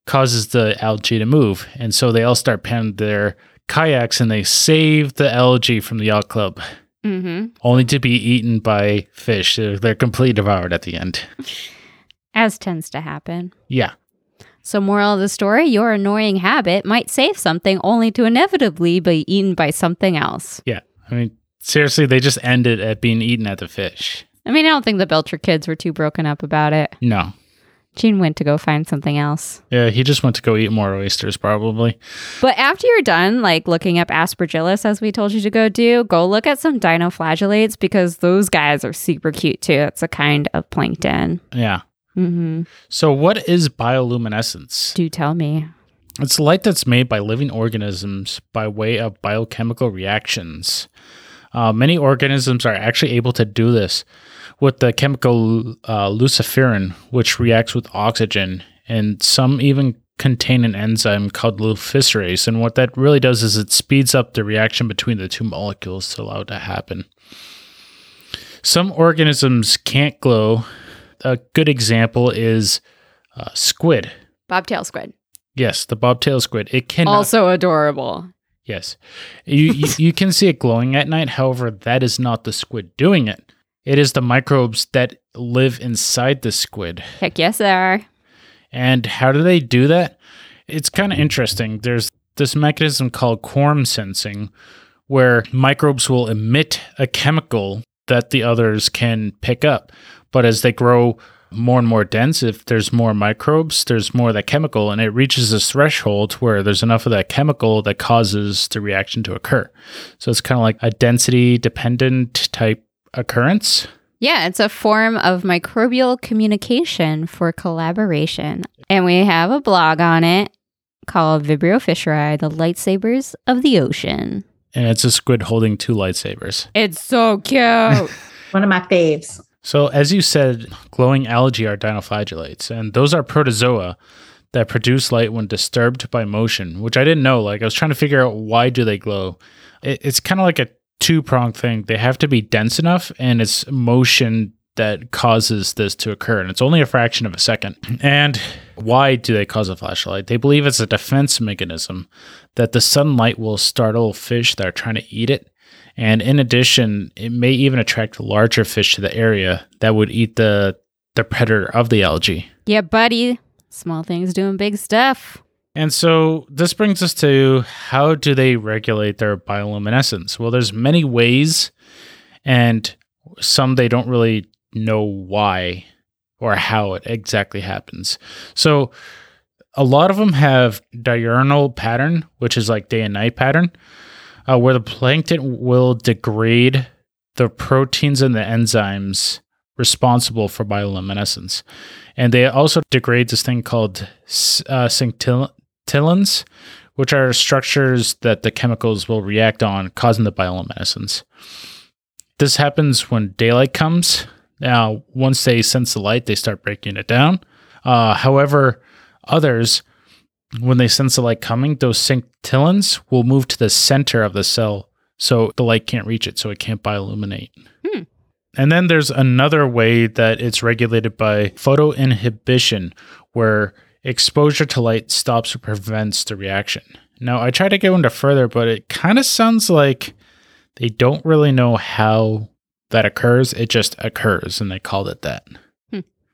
[0.07, 1.67] causes the algae to move.
[1.77, 3.37] And so they all start pounding their
[3.69, 6.61] kayaks and they save the algae from the yacht club
[7.05, 7.47] Mm-hmm.
[7.63, 9.57] only to be eaten by fish.
[9.57, 11.21] They're, they're completely devoured at the end.
[12.35, 13.53] As tends to happen.
[13.69, 13.93] Yeah.
[14.63, 19.25] So, moral of the story your annoying habit might save something only to inevitably be
[19.27, 20.63] eaten by something else.
[20.65, 20.81] Yeah.
[21.11, 24.25] I mean, seriously, they just ended at being eaten at the fish.
[24.47, 26.95] I mean, I don't think the Belcher kids were too broken up about it.
[27.01, 27.33] No.
[27.95, 29.63] Gene went to go find something else.
[29.71, 31.99] Yeah, he just went to go eat more oysters, probably.
[32.41, 36.05] But after you're done, like looking up aspergillus, as we told you to go do,
[36.05, 39.75] go look at some dinoflagellates because those guys are super cute too.
[39.75, 41.41] It's a kind of plankton.
[41.53, 41.83] Yeah.
[42.17, 42.63] Mm-hmm.
[42.89, 44.95] So, what is bioluminescence?
[44.95, 45.69] Do tell me.
[46.21, 50.89] It's light that's made by living organisms by way of biochemical reactions.
[51.55, 54.05] Uh, many organisms are actually able to do this
[54.63, 61.31] with the chemical uh, luciferin, which reacts with oxygen, and some even contain an enzyme
[61.31, 62.47] called luciferase.
[62.47, 66.15] And what that really does is it speeds up the reaction between the two molecules
[66.15, 67.07] to allow it to happen.
[68.63, 70.65] Some organisms can't glow.
[71.23, 72.81] A good example is
[73.35, 74.13] uh, squid.
[74.49, 75.13] Bobtail squid.
[75.57, 76.69] Yes, the bobtail squid.
[76.71, 78.29] It can Also adorable.
[78.65, 78.97] Yes.
[79.45, 81.31] You, you you can see it glowing at night.
[81.31, 83.52] However, that is not the squid doing it.
[83.85, 87.01] It is the microbes that live inside the squid.
[87.21, 88.03] Heck yes, they are.
[88.71, 90.19] And how do they do that?
[90.69, 91.79] It's kind of interesting.
[91.79, 94.51] There's this mechanism called quorum sensing
[95.09, 99.93] where microbes will emit a chemical that the others can pick up.
[100.31, 101.19] But as they grow
[101.51, 105.11] more and more dense, if there's more microbes, there's more of that chemical, and it
[105.11, 109.71] reaches this threshold where there's enough of that chemical that causes the reaction to occur.
[110.19, 112.83] So it's kind of like a density dependent type
[113.15, 113.87] occurrence.
[114.19, 118.65] Yeah, it's a form of microbial communication for collaboration.
[118.89, 120.53] And we have a blog on it
[121.07, 124.45] called Vibrio fischeri, the lightsabers of the ocean.
[124.75, 126.69] And it's a squid holding two lightsabers.
[126.75, 127.61] It's so cute.
[128.53, 129.41] One of my faves.
[129.63, 133.97] So, as you said, glowing algae are dinoflagellates, and those are protozoa
[134.53, 137.41] that produce light when disturbed by motion, which I didn't know.
[137.43, 139.39] Like, I was trying to figure out why do they glow.
[139.83, 140.69] It, it's kind of like a
[141.03, 141.83] two pronged thing.
[141.83, 146.49] They have to be dense enough, and it's motion that causes this to occur, and
[146.49, 147.77] it's only a fraction of a second.
[148.01, 148.41] And
[148.77, 150.29] why do they cause a flashlight?
[150.29, 152.09] They believe it's a defense mechanism
[152.55, 155.51] that the sunlight will startle fish that are trying to eat it.
[155.97, 160.37] And in addition, it may even attract larger fish to the area that would eat
[160.37, 160.79] the
[161.15, 162.47] the predator of the algae.
[162.65, 163.39] yeah, buddy.
[163.69, 165.42] Small things doing big stuff.
[165.75, 170.39] And so this brings us to how do they regulate their bioluminescence?
[170.39, 171.73] Well, there's many ways
[172.45, 172.95] and
[173.41, 175.85] some they don't really know why
[176.39, 178.19] or how it exactly happens.
[178.55, 178.91] So
[179.75, 183.71] a lot of them have diurnal pattern, which is like day and night pattern,
[184.47, 186.87] uh, where the plankton will degrade
[187.37, 189.41] the proteins and the enzymes
[189.79, 191.63] responsible for bioluminescence.
[192.17, 194.07] And they also degrade this thing called
[194.69, 194.89] uh,
[195.87, 196.45] scintillons,
[196.95, 201.23] which are structures that the chemicals will react on, causing the bioluminescence.
[202.39, 204.27] This happens when daylight comes.
[204.61, 207.41] Now, once they sense the light, they start breaking it down.
[207.85, 208.83] Uh, however,
[209.25, 209.83] others,
[210.61, 214.45] when they sense the light coming, those scintillons will move to the center of the
[214.45, 217.51] cell so the light can't reach it, so it can't bioluminate.
[217.87, 218.03] Hmm.
[218.57, 222.93] And then there's another way that it's regulated by photoinhibition,
[223.33, 223.73] where
[224.05, 226.83] exposure to light stops or prevents the reaction.
[227.21, 230.15] Now, I tried to go into further, but it kind of sounds like
[230.77, 232.49] they don't really know how
[232.91, 233.53] that occurs.
[233.53, 235.47] It just occurs, and they called it that.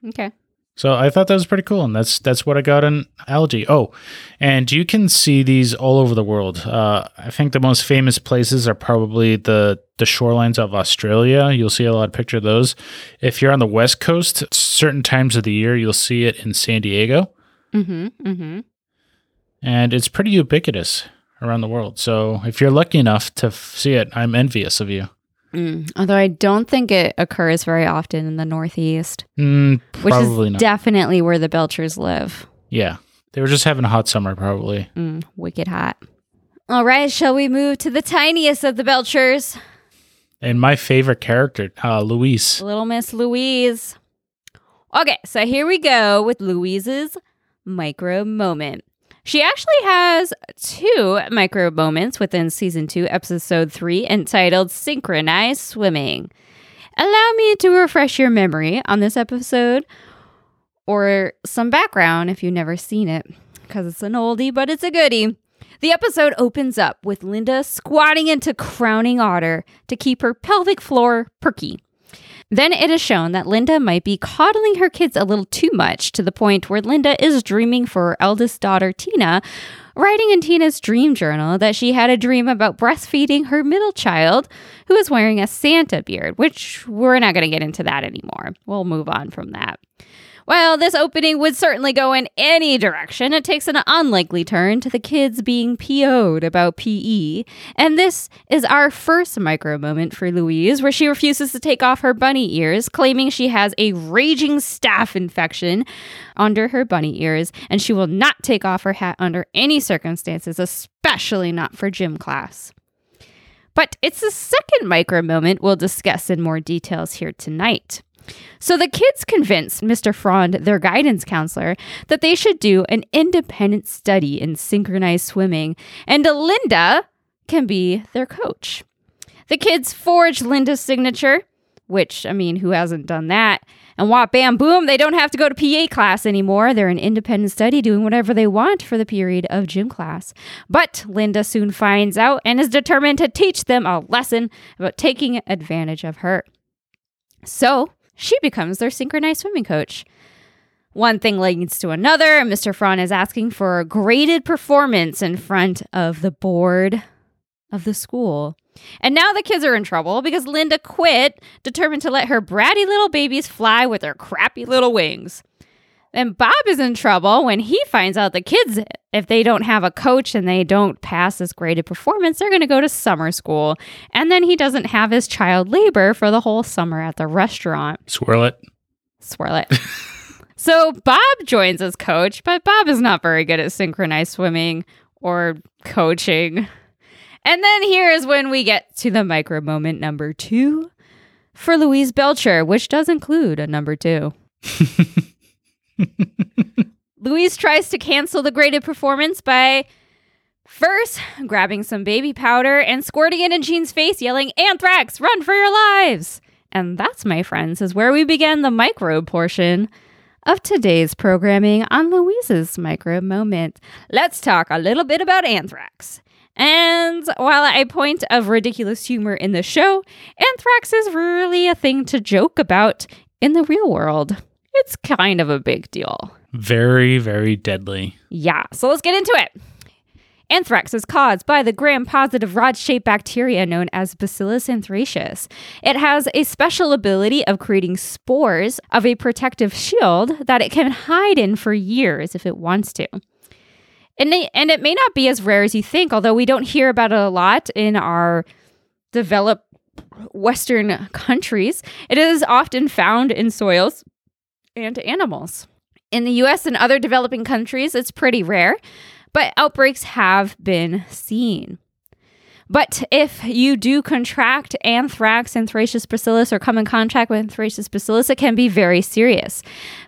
[0.06, 0.32] Okay.
[0.76, 3.68] So I thought that was pretty cool, and that's that's what I got in algae.
[3.68, 3.90] Oh,
[4.38, 6.58] and you can see these all over the world.
[6.58, 11.50] Uh, I think the most famous places are probably the the shorelines of Australia.
[11.50, 12.76] You'll see a lot of picture of those.
[13.20, 16.54] If you're on the west coast, certain times of the year, you'll see it in
[16.54, 17.32] San Diego,
[17.74, 18.06] Mm-hmm.
[18.26, 18.60] Mm-hmm.
[19.62, 21.04] and it's pretty ubiquitous
[21.42, 21.98] around the world.
[21.98, 25.08] So if you're lucky enough to f- see it, I'm envious of you.
[25.54, 25.90] Mm.
[25.96, 30.58] Although I don't think it occurs very often in the Northeast, Mm, which is not.
[30.60, 32.46] definitely where the Belchers live.
[32.68, 32.96] yeah,
[33.32, 34.90] they were just having a hot summer, probably.
[34.96, 35.96] Mm, wicked hot.
[36.68, 39.56] All right, shall we move to the tiniest of the Belchers?
[40.42, 42.60] And my favorite character, uh, Louise.
[42.60, 43.96] Little Miss Louise.
[44.94, 47.16] Okay, so here we go with Louise's
[47.68, 48.82] micro moment.
[49.24, 56.30] She actually has two micro moments within season two, episode three, entitled Synchronized Swimming.
[56.96, 59.84] Allow me to refresh your memory on this episode
[60.86, 63.26] or some background if you've never seen it,
[63.62, 65.36] because it's an oldie, but it's a goodie.
[65.80, 71.30] The episode opens up with Linda squatting into crowning otter to keep her pelvic floor
[71.40, 71.84] perky.
[72.50, 76.12] Then it is shown that Linda might be coddling her kids a little too much
[76.12, 79.42] to the point where Linda is dreaming for her eldest daughter, Tina,
[79.94, 84.48] writing in Tina's dream journal that she had a dream about breastfeeding her middle child
[84.86, 88.54] who is wearing a Santa beard, which we're not going to get into that anymore.
[88.64, 89.78] We'll move on from that.
[90.48, 94.88] While this opening would certainly go in any direction, it takes an unlikely turn to
[94.88, 97.44] the kids being PO'd about PE.
[97.76, 102.00] And this is our first micro moment for Louise, where she refuses to take off
[102.00, 105.84] her bunny ears, claiming she has a raging staph infection
[106.38, 110.58] under her bunny ears, and she will not take off her hat under any circumstances,
[110.58, 112.72] especially not for gym class.
[113.74, 118.02] But it's the second micro moment we'll discuss in more details here tonight.
[118.60, 120.14] So the kids convinced Mr.
[120.14, 121.76] Frond, their guidance counselor,
[122.08, 125.76] that they should do an independent study in synchronized swimming,
[126.06, 127.04] and Linda
[127.46, 128.84] can be their coach.
[129.48, 131.42] The kids forge Linda's signature,
[131.86, 133.62] which, I mean, who hasn't done that?
[133.96, 136.72] And whop, bam, boom, they don't have to go to PA class anymore.
[136.74, 140.34] They're an independent study doing whatever they want for the period of gym class.
[140.68, 145.40] But Linda soon finds out and is determined to teach them a lesson about taking
[145.46, 146.44] advantage of her.
[147.44, 147.88] So
[148.18, 150.04] she becomes their synchronized swimming coach.
[150.92, 152.74] One thing leads to another, and Mr.
[152.74, 157.02] Frond is asking for a graded performance in front of the board
[157.70, 158.56] of the school.
[159.00, 162.86] And now the kids are in trouble because Linda quit, determined to let her bratty
[162.86, 165.44] little babies fly with their crappy little wings.
[166.12, 168.80] Then Bob is in trouble when he finds out the kids,
[169.12, 172.60] if they don't have a coach and they don't pass this graded performance, they're going
[172.60, 173.76] to go to summer school.
[174.12, 178.10] And then he doesn't have his child labor for the whole summer at the restaurant.
[178.10, 178.60] Swirl it.
[179.20, 179.72] Swirl it.
[180.56, 184.84] so Bob joins as coach, but Bob is not very good at synchronized swimming
[185.20, 186.66] or coaching.
[187.44, 190.90] And then here is when we get to the micro moment number two
[191.54, 194.32] for Louise Belcher, which does include a number two.
[197.20, 199.84] Louise tries to cancel the graded performance by
[200.66, 205.54] first grabbing some baby powder and squirting it in Gene's face, yelling, Anthrax, run for
[205.54, 206.40] your lives!
[206.70, 209.88] And that's, my friends, is where we begin the microbe portion
[210.44, 213.80] of today's programming on Louise's microbe moment.
[214.10, 216.22] Let's talk a little bit about anthrax.
[216.56, 220.02] And while I point of ridiculous humor in the show,
[220.38, 223.06] anthrax is really a thing to joke about
[223.40, 224.42] in the real world
[224.78, 226.32] it's kind of a big deal.
[226.52, 228.16] Very, very deadly.
[228.30, 229.62] Yeah, so let's get into it.
[230.50, 235.46] Anthrax is caused by the gram positive rod shaped bacteria known as Bacillus anthracis.
[235.82, 240.90] It has a special ability of creating spores of a protective shield that it can
[240.90, 243.06] hide in for years if it wants to.
[244.18, 246.66] And, they, and it may not be as rare as you think, although we don't
[246.66, 248.46] hear about it a lot in our
[249.12, 249.64] developed
[250.32, 251.82] Western countries.
[252.08, 254.02] It is often found in soils
[254.76, 255.66] and animals.
[256.10, 258.76] In the US and other developing countries, it's pretty rare,
[259.32, 261.78] but outbreaks have been seen.
[262.70, 268.28] But if you do contract anthrax, anthracis bacillus, or come in contact with anthracis bacillus,
[268.28, 269.62] it can be very serious.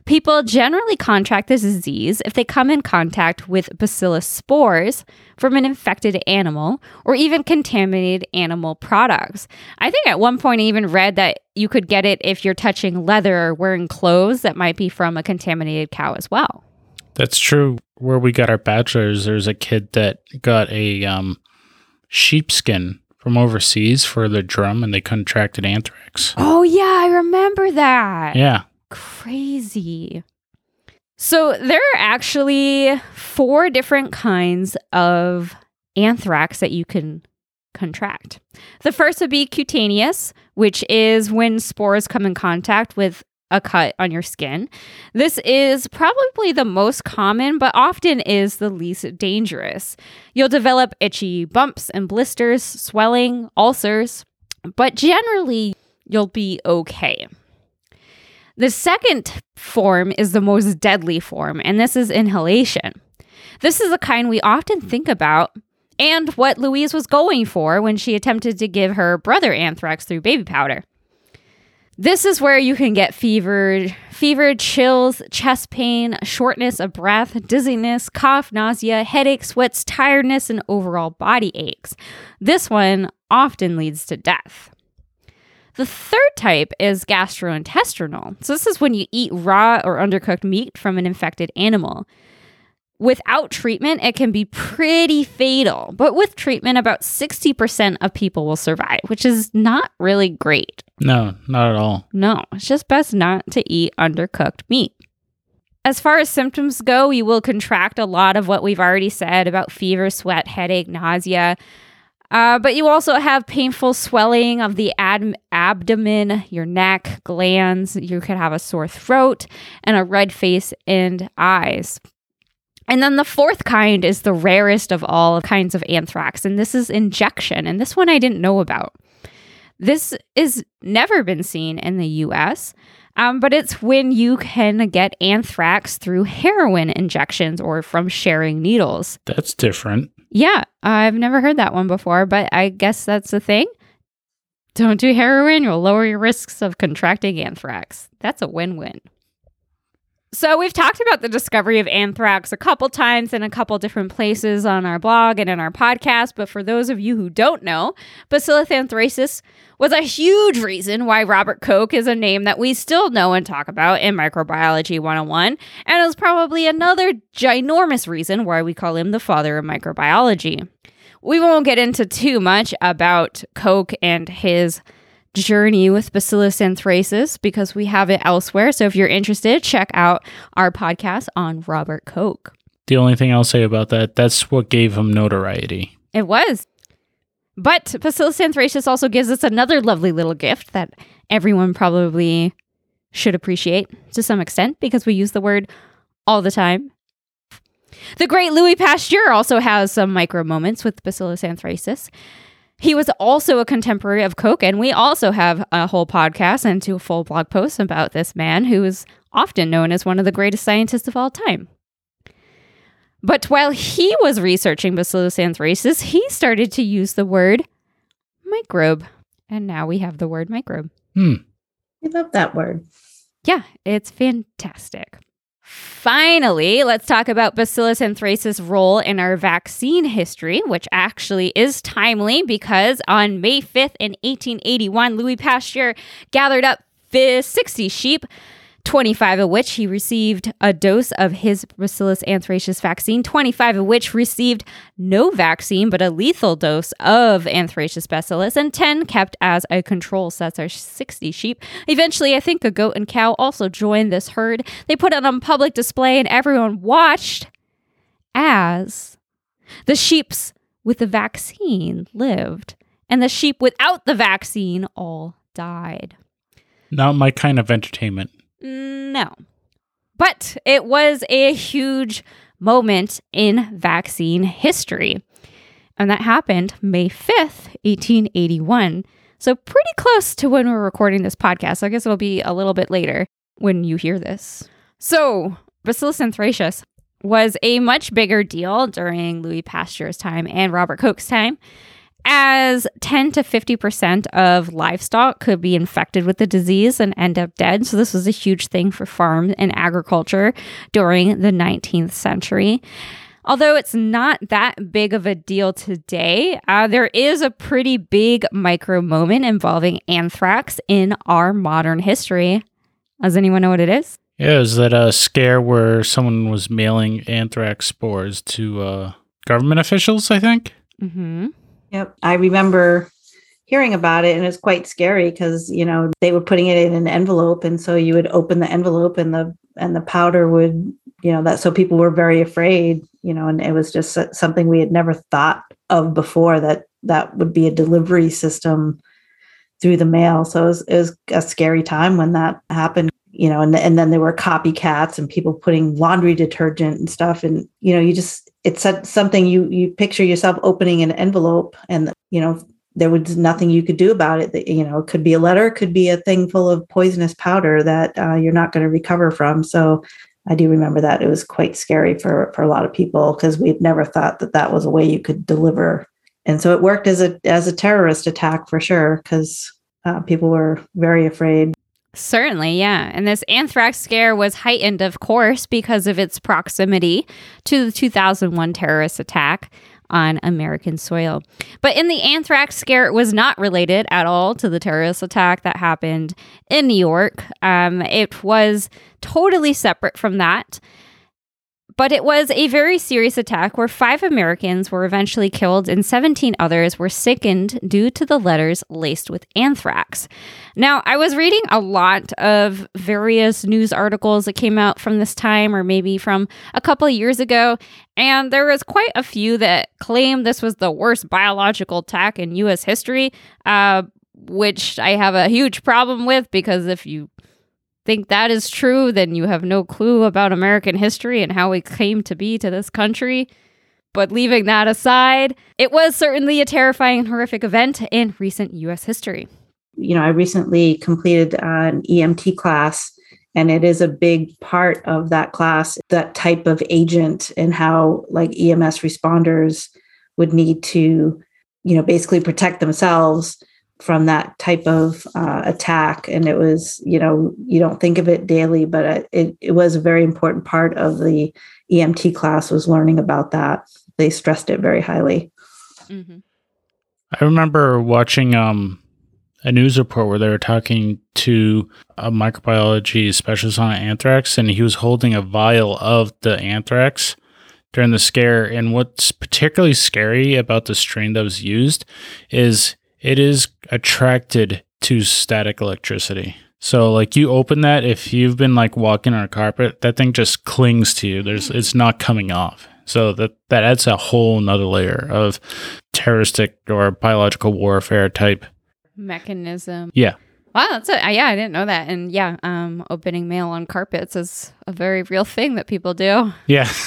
[0.04, 5.04] People generally contract this disease if they come in contact with bacillus spores
[5.38, 9.48] from an infected animal or even contaminated animal products.
[9.78, 12.54] I think at one point I even read that you could get it if you're
[12.54, 16.62] touching leather or wearing clothes that might be from a contaminated cow as well.
[17.14, 17.78] That's true.
[17.96, 21.38] Where we got our bachelor's, there's a kid that got a um,
[22.10, 26.34] sheepskin from overseas for the drum and they contracted anthrax.
[26.36, 28.36] Oh, yeah, I remember that.
[28.36, 28.64] Yeah.
[28.90, 30.22] Crazy.
[31.16, 35.54] So, there are actually four different kinds of
[35.96, 37.22] anthrax that you can
[37.74, 38.40] contract.
[38.82, 43.94] The first would be cutaneous, which is when spores come in contact with a cut
[43.98, 44.68] on your skin.
[45.12, 49.96] This is probably the most common, but often is the least dangerous.
[50.34, 54.24] You'll develop itchy bumps and blisters, swelling, ulcers,
[54.76, 55.74] but generally
[56.08, 57.26] you'll be okay.
[58.56, 62.92] The second form is the most deadly form, and this is inhalation.
[63.60, 65.56] This is the kind we often think about
[65.98, 70.22] and what Louise was going for when she attempted to give her brother anthrax through
[70.22, 70.84] baby powder.
[72.00, 78.08] This is where you can get fever, fever, chills, chest pain, shortness of breath, dizziness,
[78.08, 81.94] cough, nausea, headache, sweats, tiredness, and overall body aches.
[82.40, 84.74] This one often leads to death.
[85.74, 88.42] The third type is gastrointestinal.
[88.42, 92.06] So, this is when you eat raw or undercooked meat from an infected animal.
[93.00, 98.56] Without treatment, it can be pretty fatal, but with treatment, about 60% of people will
[98.56, 100.82] survive, which is not really great.
[101.00, 102.06] No, not at all.
[102.12, 104.92] No, it's just best not to eat undercooked meat.
[105.82, 109.48] As far as symptoms go, you will contract a lot of what we've already said
[109.48, 111.56] about fever, sweat, headache, nausea.
[112.30, 117.96] Uh, but you also have painful swelling of the ad- abdomen, your neck, glands.
[117.96, 119.46] You could have a sore throat
[119.84, 121.98] and a red face and eyes.
[122.90, 126.74] And then the fourth kind is the rarest of all kinds of anthrax, and this
[126.74, 127.68] is injection.
[127.68, 128.96] And this one I didn't know about.
[129.78, 132.74] This is never been seen in the US,
[133.16, 139.20] um, but it's when you can get anthrax through heroin injections or from sharing needles.
[139.24, 140.10] That's different.
[140.30, 143.66] Yeah, I've never heard that one before, but I guess that's the thing.
[144.74, 148.08] Don't do heroin, you'll lower your risks of contracting anthrax.
[148.18, 149.00] That's a win win.
[150.32, 154.14] So, we've talked about the discovery of anthrax a couple times in a couple different
[154.14, 156.34] places on our blog and in our podcast.
[156.36, 157.94] But for those of you who don't know,
[158.28, 159.42] Bacillus anthracis
[159.80, 163.44] was a huge reason why Robert Koch is a name that we still know and
[163.44, 165.58] talk about in Microbiology 101.
[165.86, 170.68] And is probably another ginormous reason why we call him the father of microbiology.
[171.22, 174.80] We won't get into too much about Koch and his
[175.34, 178.72] journey with Bacillus anthracis because we have it elsewhere.
[178.72, 180.24] So if you're interested, check out
[180.56, 182.52] our podcast on Robert Koch.
[182.86, 185.96] The only thing I'll say about that, that's what gave him notoriety.
[186.12, 186.66] It was.
[187.56, 190.94] But Bacillus anthracis also gives us another lovely little gift that
[191.28, 192.52] everyone probably
[193.12, 195.68] should appreciate to some extent because we use the word
[196.26, 196.90] all the time.
[198.18, 202.08] The great Louis Pasteur also has some micro moments with Bacillus anthracis.
[202.80, 206.80] He was also a contemporary of Koch, and we also have a whole podcast and
[206.80, 210.32] two full blog posts about this man who is often known as one of the
[210.32, 211.68] greatest scientists of all time.
[213.22, 217.68] But while he was researching Bacillus anthracis, he started to use the word
[218.46, 219.04] microbe.
[219.50, 220.90] And now we have the word microbe.
[221.14, 221.34] Hmm.
[222.02, 222.86] I love that word.
[223.44, 225.18] Yeah, it's fantastic.
[225.70, 232.42] Finally, let's talk about Bacillus anthracis' role in our vaccine history, which actually is timely
[232.42, 235.94] because on May 5th in 1881, Louis Pasteur
[236.32, 238.26] gathered up 60 sheep
[238.84, 244.14] 25 of which he received a dose of his Bacillus anthracis vaccine, 25 of which
[244.14, 244.64] received
[244.96, 250.30] no vaccine but a lethal dose of anthracis bacillus, and 10 kept as a control.
[250.30, 251.62] So that's our 60 sheep.
[251.86, 254.66] Eventually, I think a goat and cow also joined this herd.
[254.88, 257.48] They put it on public display, and everyone watched
[258.34, 259.18] as
[259.86, 260.52] the sheeps
[260.84, 262.74] with the vaccine lived,
[263.08, 266.16] and the sheep without the vaccine all died.
[266.90, 268.30] Not my kind of entertainment.
[268.62, 269.34] Mm, no.
[270.16, 272.24] But it was a huge
[272.58, 275.24] moment in vaccine history.
[275.96, 279.04] And that happened May 5th, 1881.
[279.38, 281.82] So, pretty close to when we're recording this podcast.
[281.82, 284.68] I guess it'll be a little bit later when you hear this.
[284.98, 286.82] So, Bacillus anthracis
[287.22, 291.58] was a much bigger deal during Louis Pasteur's time and Robert Koch's time
[292.24, 297.54] as 10 to 50% of livestock could be infected with the disease and end up
[297.56, 297.86] dead.
[297.86, 300.54] So, this was a huge thing for farms and agriculture
[300.92, 302.82] during the 19th century.
[303.44, 308.44] Although it's not that big of a deal today, uh, there is a pretty big
[308.52, 312.62] micro moment involving anthrax in our modern history.
[313.22, 314.16] Does anyone know what it is?
[314.38, 319.12] Yeah, is that a scare where someone was mailing anthrax spores to uh,
[319.46, 320.72] government officials, I think?
[321.02, 321.48] Mm-hmm.
[321.90, 322.16] Yep.
[322.22, 323.10] I remember
[323.64, 326.94] hearing about it and it's quite scary because, you know, they were putting it in
[326.94, 330.92] an envelope and so you would open the envelope and the and the powder would,
[331.22, 334.66] you know, that so people were very afraid, you know, and it was just something
[334.66, 339.00] we had never thought of before that that would be a delivery system
[339.80, 340.44] through the mail.
[340.44, 343.98] So it was, it was a scary time when that happened you know, and, and
[343.98, 347.42] then there were copycats and people putting laundry detergent and stuff.
[347.42, 352.12] And, you know, you just, it's something you, you picture yourself opening an envelope and,
[352.30, 352.62] you know,
[352.94, 354.52] there was nothing you could do about it.
[354.52, 356.86] That, you know, it could be a letter, it could be a thing full of
[356.88, 359.62] poisonous powder that uh, you're not going to recover from.
[359.64, 360.04] So
[360.48, 363.58] I do remember that it was quite scary for, for a lot of people because
[363.58, 366.06] we'd never thought that that was a way you could deliver.
[366.46, 369.72] And so it worked as a, as a terrorist attack for sure because
[370.04, 371.74] uh, people were very afraid.
[372.14, 373.10] Certainly, yeah.
[373.14, 377.26] And this anthrax scare was heightened, of course, because of its proximity
[377.64, 379.72] to the 2001 terrorist attack
[380.10, 381.42] on American soil.
[381.80, 385.62] But in the anthrax scare, it was not related at all to the terrorist attack
[385.62, 386.34] that happened
[386.68, 387.44] in New York.
[387.62, 388.90] Um, it was
[389.20, 390.80] totally separate from that.
[391.96, 396.54] But it was a very serious attack where five Americans were eventually killed and 17
[396.58, 400.28] others were sickened due to the letters laced with anthrax.
[400.76, 405.34] Now, I was reading a lot of various news articles that came out from this
[405.34, 407.76] time or maybe from a couple of years ago,
[408.16, 412.54] and there was quite a few that claimed this was the worst biological attack in
[412.56, 412.84] U.S.
[412.84, 413.32] history,
[413.66, 414.02] uh,
[414.34, 417.28] which I have a huge problem with because if you
[418.10, 421.80] think that is true, then you have no clue about American history and how we
[421.80, 423.48] came to be to this country.
[424.12, 429.04] But leaving that aside, it was certainly a terrifying and horrific event in recent US
[429.04, 429.46] history.
[429.94, 433.12] You know, I recently completed an EMT class,
[433.54, 438.24] and it is a big part of that class, that type of agent and how,
[438.28, 439.88] like, EMS responders
[440.36, 441.40] would need to,
[441.84, 443.62] you know, basically protect themselves
[444.02, 446.28] from that type of uh, attack.
[446.28, 449.94] And it was you know you don't think of it daily but it, it was
[449.94, 451.54] a very important part of the
[451.92, 453.88] emt class was learning about that.
[454.16, 455.50] They stressed it very highly.
[456.08, 456.38] Mm-hmm.
[457.40, 459.00] i remember watching um,
[459.62, 461.88] a news report where they were talking to
[462.18, 467.36] a microbiology specialist on anthrax and he was holding a vial of the anthrax
[467.92, 468.64] during the scare.
[468.64, 472.04] And what's particularly scary about the strain that was used
[472.50, 476.56] is it is attracted to static electricity.
[476.78, 480.32] So like you open that, if you've been like walking on a carpet, that thing
[480.32, 481.42] just clings to you.
[481.42, 482.88] There's it's not coming off.
[483.04, 485.60] So that that adds a whole nother layer of
[486.12, 488.64] terroristic or biological warfare type
[489.16, 490.10] mechanism.
[490.14, 490.36] Yeah.
[490.74, 492.08] Wow, that's a yeah, I didn't know that.
[492.08, 496.52] And yeah, um opening mail on carpets is a very real thing that people do.
[496.66, 496.90] Yeah.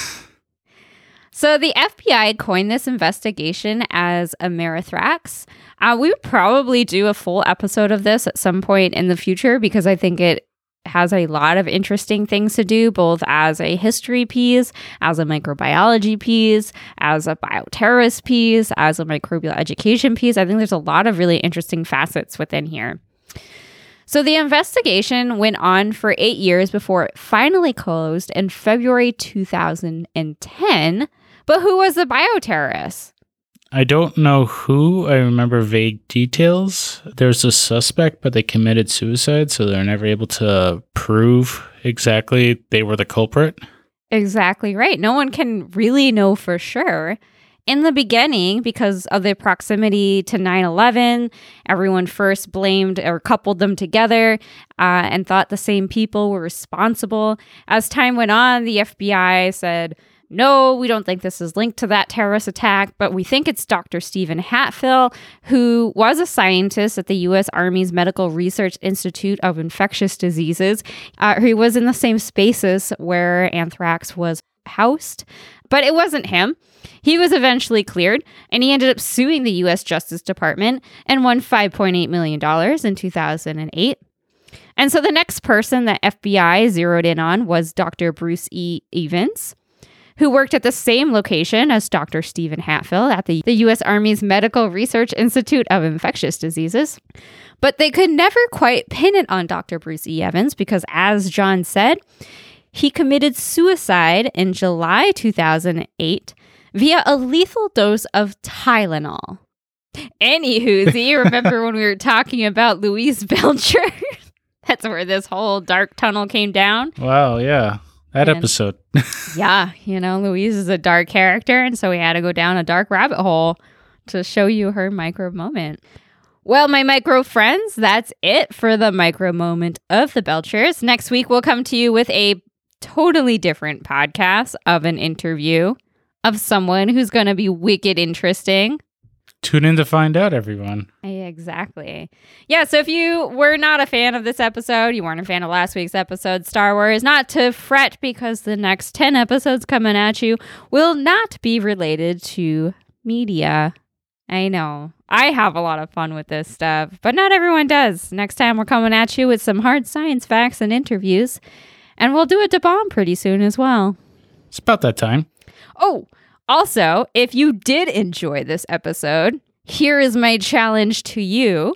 [1.36, 5.46] So the FBI coined this investigation as Amerithrax.
[5.84, 9.18] Uh, we would probably do a full episode of this at some point in the
[9.18, 10.48] future because I think it
[10.86, 14.72] has a lot of interesting things to do, both as a history piece,
[15.02, 20.38] as a microbiology piece, as a bioterrorist piece, as a microbial education piece.
[20.38, 22.98] I think there's a lot of really interesting facets within here.
[24.06, 31.08] So the investigation went on for eight years before it finally closed in February 2010
[31.46, 33.12] but who was the bioterrorist?
[33.76, 35.08] I don't know who.
[35.08, 37.02] I remember vague details.
[37.16, 42.84] There's a suspect, but they committed suicide, so they're never able to prove exactly they
[42.84, 43.58] were the culprit.
[44.12, 45.00] Exactly right.
[45.00, 47.18] No one can really know for sure.
[47.66, 51.32] In the beginning, because of the proximity to 9 11,
[51.66, 54.38] everyone first blamed or coupled them together
[54.78, 57.38] uh, and thought the same people were responsible.
[57.66, 59.96] As time went on, the FBI said,
[60.34, 63.64] no, we don't think this is linked to that terrorist attack, but we think it's
[63.64, 64.00] Dr.
[64.00, 65.14] Stephen Hatfill,
[65.44, 67.48] who was a scientist at the U.S.
[67.52, 70.82] Army's Medical Research Institute of Infectious Diseases.
[71.18, 75.24] Uh, he was in the same spaces where anthrax was housed,
[75.68, 76.56] but it wasn't him.
[77.02, 79.84] He was eventually cleared, and he ended up suing the U.S.
[79.84, 82.40] Justice Department and won $5.8 million
[82.84, 83.98] in 2008.
[84.76, 88.12] And so the next person that FBI zeroed in on was Dr.
[88.12, 88.82] Bruce E.
[88.92, 89.54] Ivins
[90.18, 92.22] who worked at the same location as Dr.
[92.22, 93.82] Stephen Hatfill at the, the U.S.
[93.82, 96.98] Army's Medical Research Institute of Infectious Diseases.
[97.60, 99.78] But they could never quite pin it on Dr.
[99.78, 100.22] Bruce E.
[100.22, 101.98] Ivins because, as Jon said,
[102.70, 106.34] he committed suicide in July 2008
[106.74, 109.38] via a lethal dose of Tylenol.
[110.20, 113.78] Anywho, do you remember when we were talking about Louise Belcher?
[114.66, 116.92] That's where this whole dark tunnel came down.
[116.98, 117.78] Wow, yeah.
[118.14, 118.76] That and, episode.
[119.36, 122.56] yeah, you know, Louise is a dark character, and so we had to go down
[122.56, 123.56] a dark rabbit hole
[124.06, 125.82] to show you her micro moment.
[126.44, 130.80] Well, my micro friends, that's it for the micro moment of the Belchers.
[130.80, 132.40] Next week, we'll come to you with a
[132.80, 135.74] totally different podcast of an interview
[136.22, 138.78] of someone who's going to be wicked interesting.
[139.44, 140.90] Tune in to find out, everyone.
[141.02, 142.10] Exactly.
[142.48, 142.64] Yeah.
[142.64, 145.50] So if you were not a fan of this episode, you weren't a fan of
[145.50, 150.22] last week's episode, Star Wars, not to fret because the next 10 episodes coming at
[150.22, 150.38] you
[150.70, 152.72] will not be related to
[153.04, 153.74] media.
[154.30, 154.92] I know.
[155.10, 158.10] I have a lot of fun with this stuff, but not everyone does.
[158.12, 161.38] Next time we're coming at you with some hard science facts and interviews,
[161.98, 163.98] and we'll do it to bomb pretty soon as well.
[164.48, 165.26] It's about that time.
[165.76, 166.08] Oh,
[166.48, 171.74] also, if you did enjoy this episode, here is my challenge to you.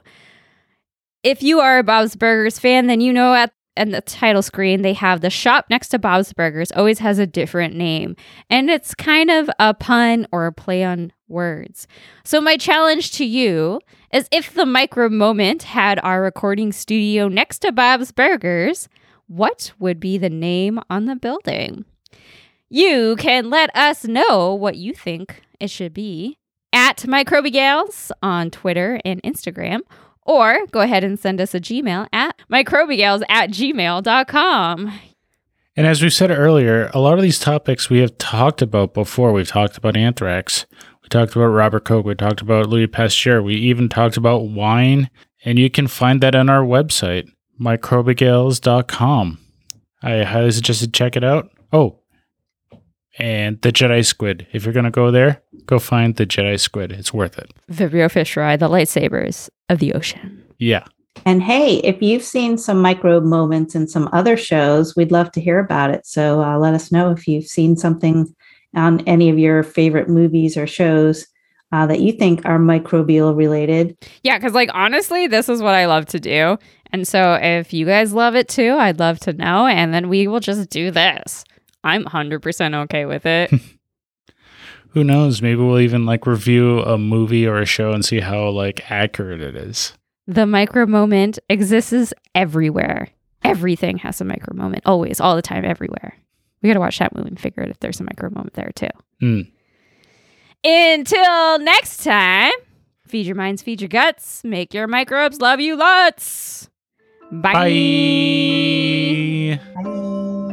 [1.23, 4.83] If you are a Bob's Burgers fan, then you know at and the title screen
[4.83, 8.17] they have the shop next to Bob's Burgers always has a different name,
[8.51, 11.87] and it's kind of a pun or a play on words.
[12.25, 13.81] So my challenge to you
[14.13, 18.89] is if the micro moment had our recording studio next to Bob's Burgers,
[19.29, 21.85] what would be the name on the building?
[22.71, 26.37] You can let us know what you think it should be
[26.73, 29.81] at Microbigals on Twitter and Instagram,
[30.23, 34.93] or go ahead and send us a Gmail at microbigals at gmail.com.
[35.77, 39.33] And as we said earlier, a lot of these topics we have talked about before.
[39.33, 40.67] We've talked about anthrax.
[41.03, 42.05] We talked about Robert Koch.
[42.05, 43.41] We talked about Louis Pasteur.
[43.41, 45.09] We even talked about wine.
[45.45, 49.39] And you can find that on our website, microbigals.com.
[50.03, 51.49] I highly suggest you check it out.
[51.73, 51.98] Oh,
[53.19, 54.47] and the Jedi Squid.
[54.53, 56.93] If you're going to go there, go find the Jedi Squid.
[56.93, 57.53] It's worth it.
[57.71, 60.45] Vibrio fischeri, the lightsabers of the ocean.
[60.59, 60.85] Yeah.
[61.27, 65.41] And hey, if you've seen some microbe moments in some other shows, we'd love to
[65.41, 66.07] hear about it.
[66.07, 68.33] So uh, let us know if you've seen something
[68.75, 71.27] on any of your favorite movies or shows
[71.73, 73.97] uh, that you think are microbial related.
[74.23, 76.57] Yeah, because like honestly, this is what I love to do.
[76.93, 79.67] And so if you guys love it too, I'd love to know.
[79.67, 81.45] And then we will just do this.
[81.85, 83.53] I'm 100% okay with it.
[84.91, 85.43] Who knows?
[85.43, 89.41] Maybe we'll even like review a movie or a show and see how like accurate
[89.41, 89.93] it is.
[90.27, 93.09] the micro moment exists everywhere.
[93.45, 96.15] Everything has a micro moment, always, all the time, everywhere.
[96.61, 98.73] We got to watch that movie and figure out if there's a micro moment there
[98.75, 98.89] too.
[99.21, 99.41] Hmm.
[100.65, 102.51] Until next time,
[103.07, 106.69] feed your minds, feed your guts, make your microbes love you lots.
[107.31, 107.53] Bye.
[107.53, 109.61] Bye.
[109.85, 110.48] Bye.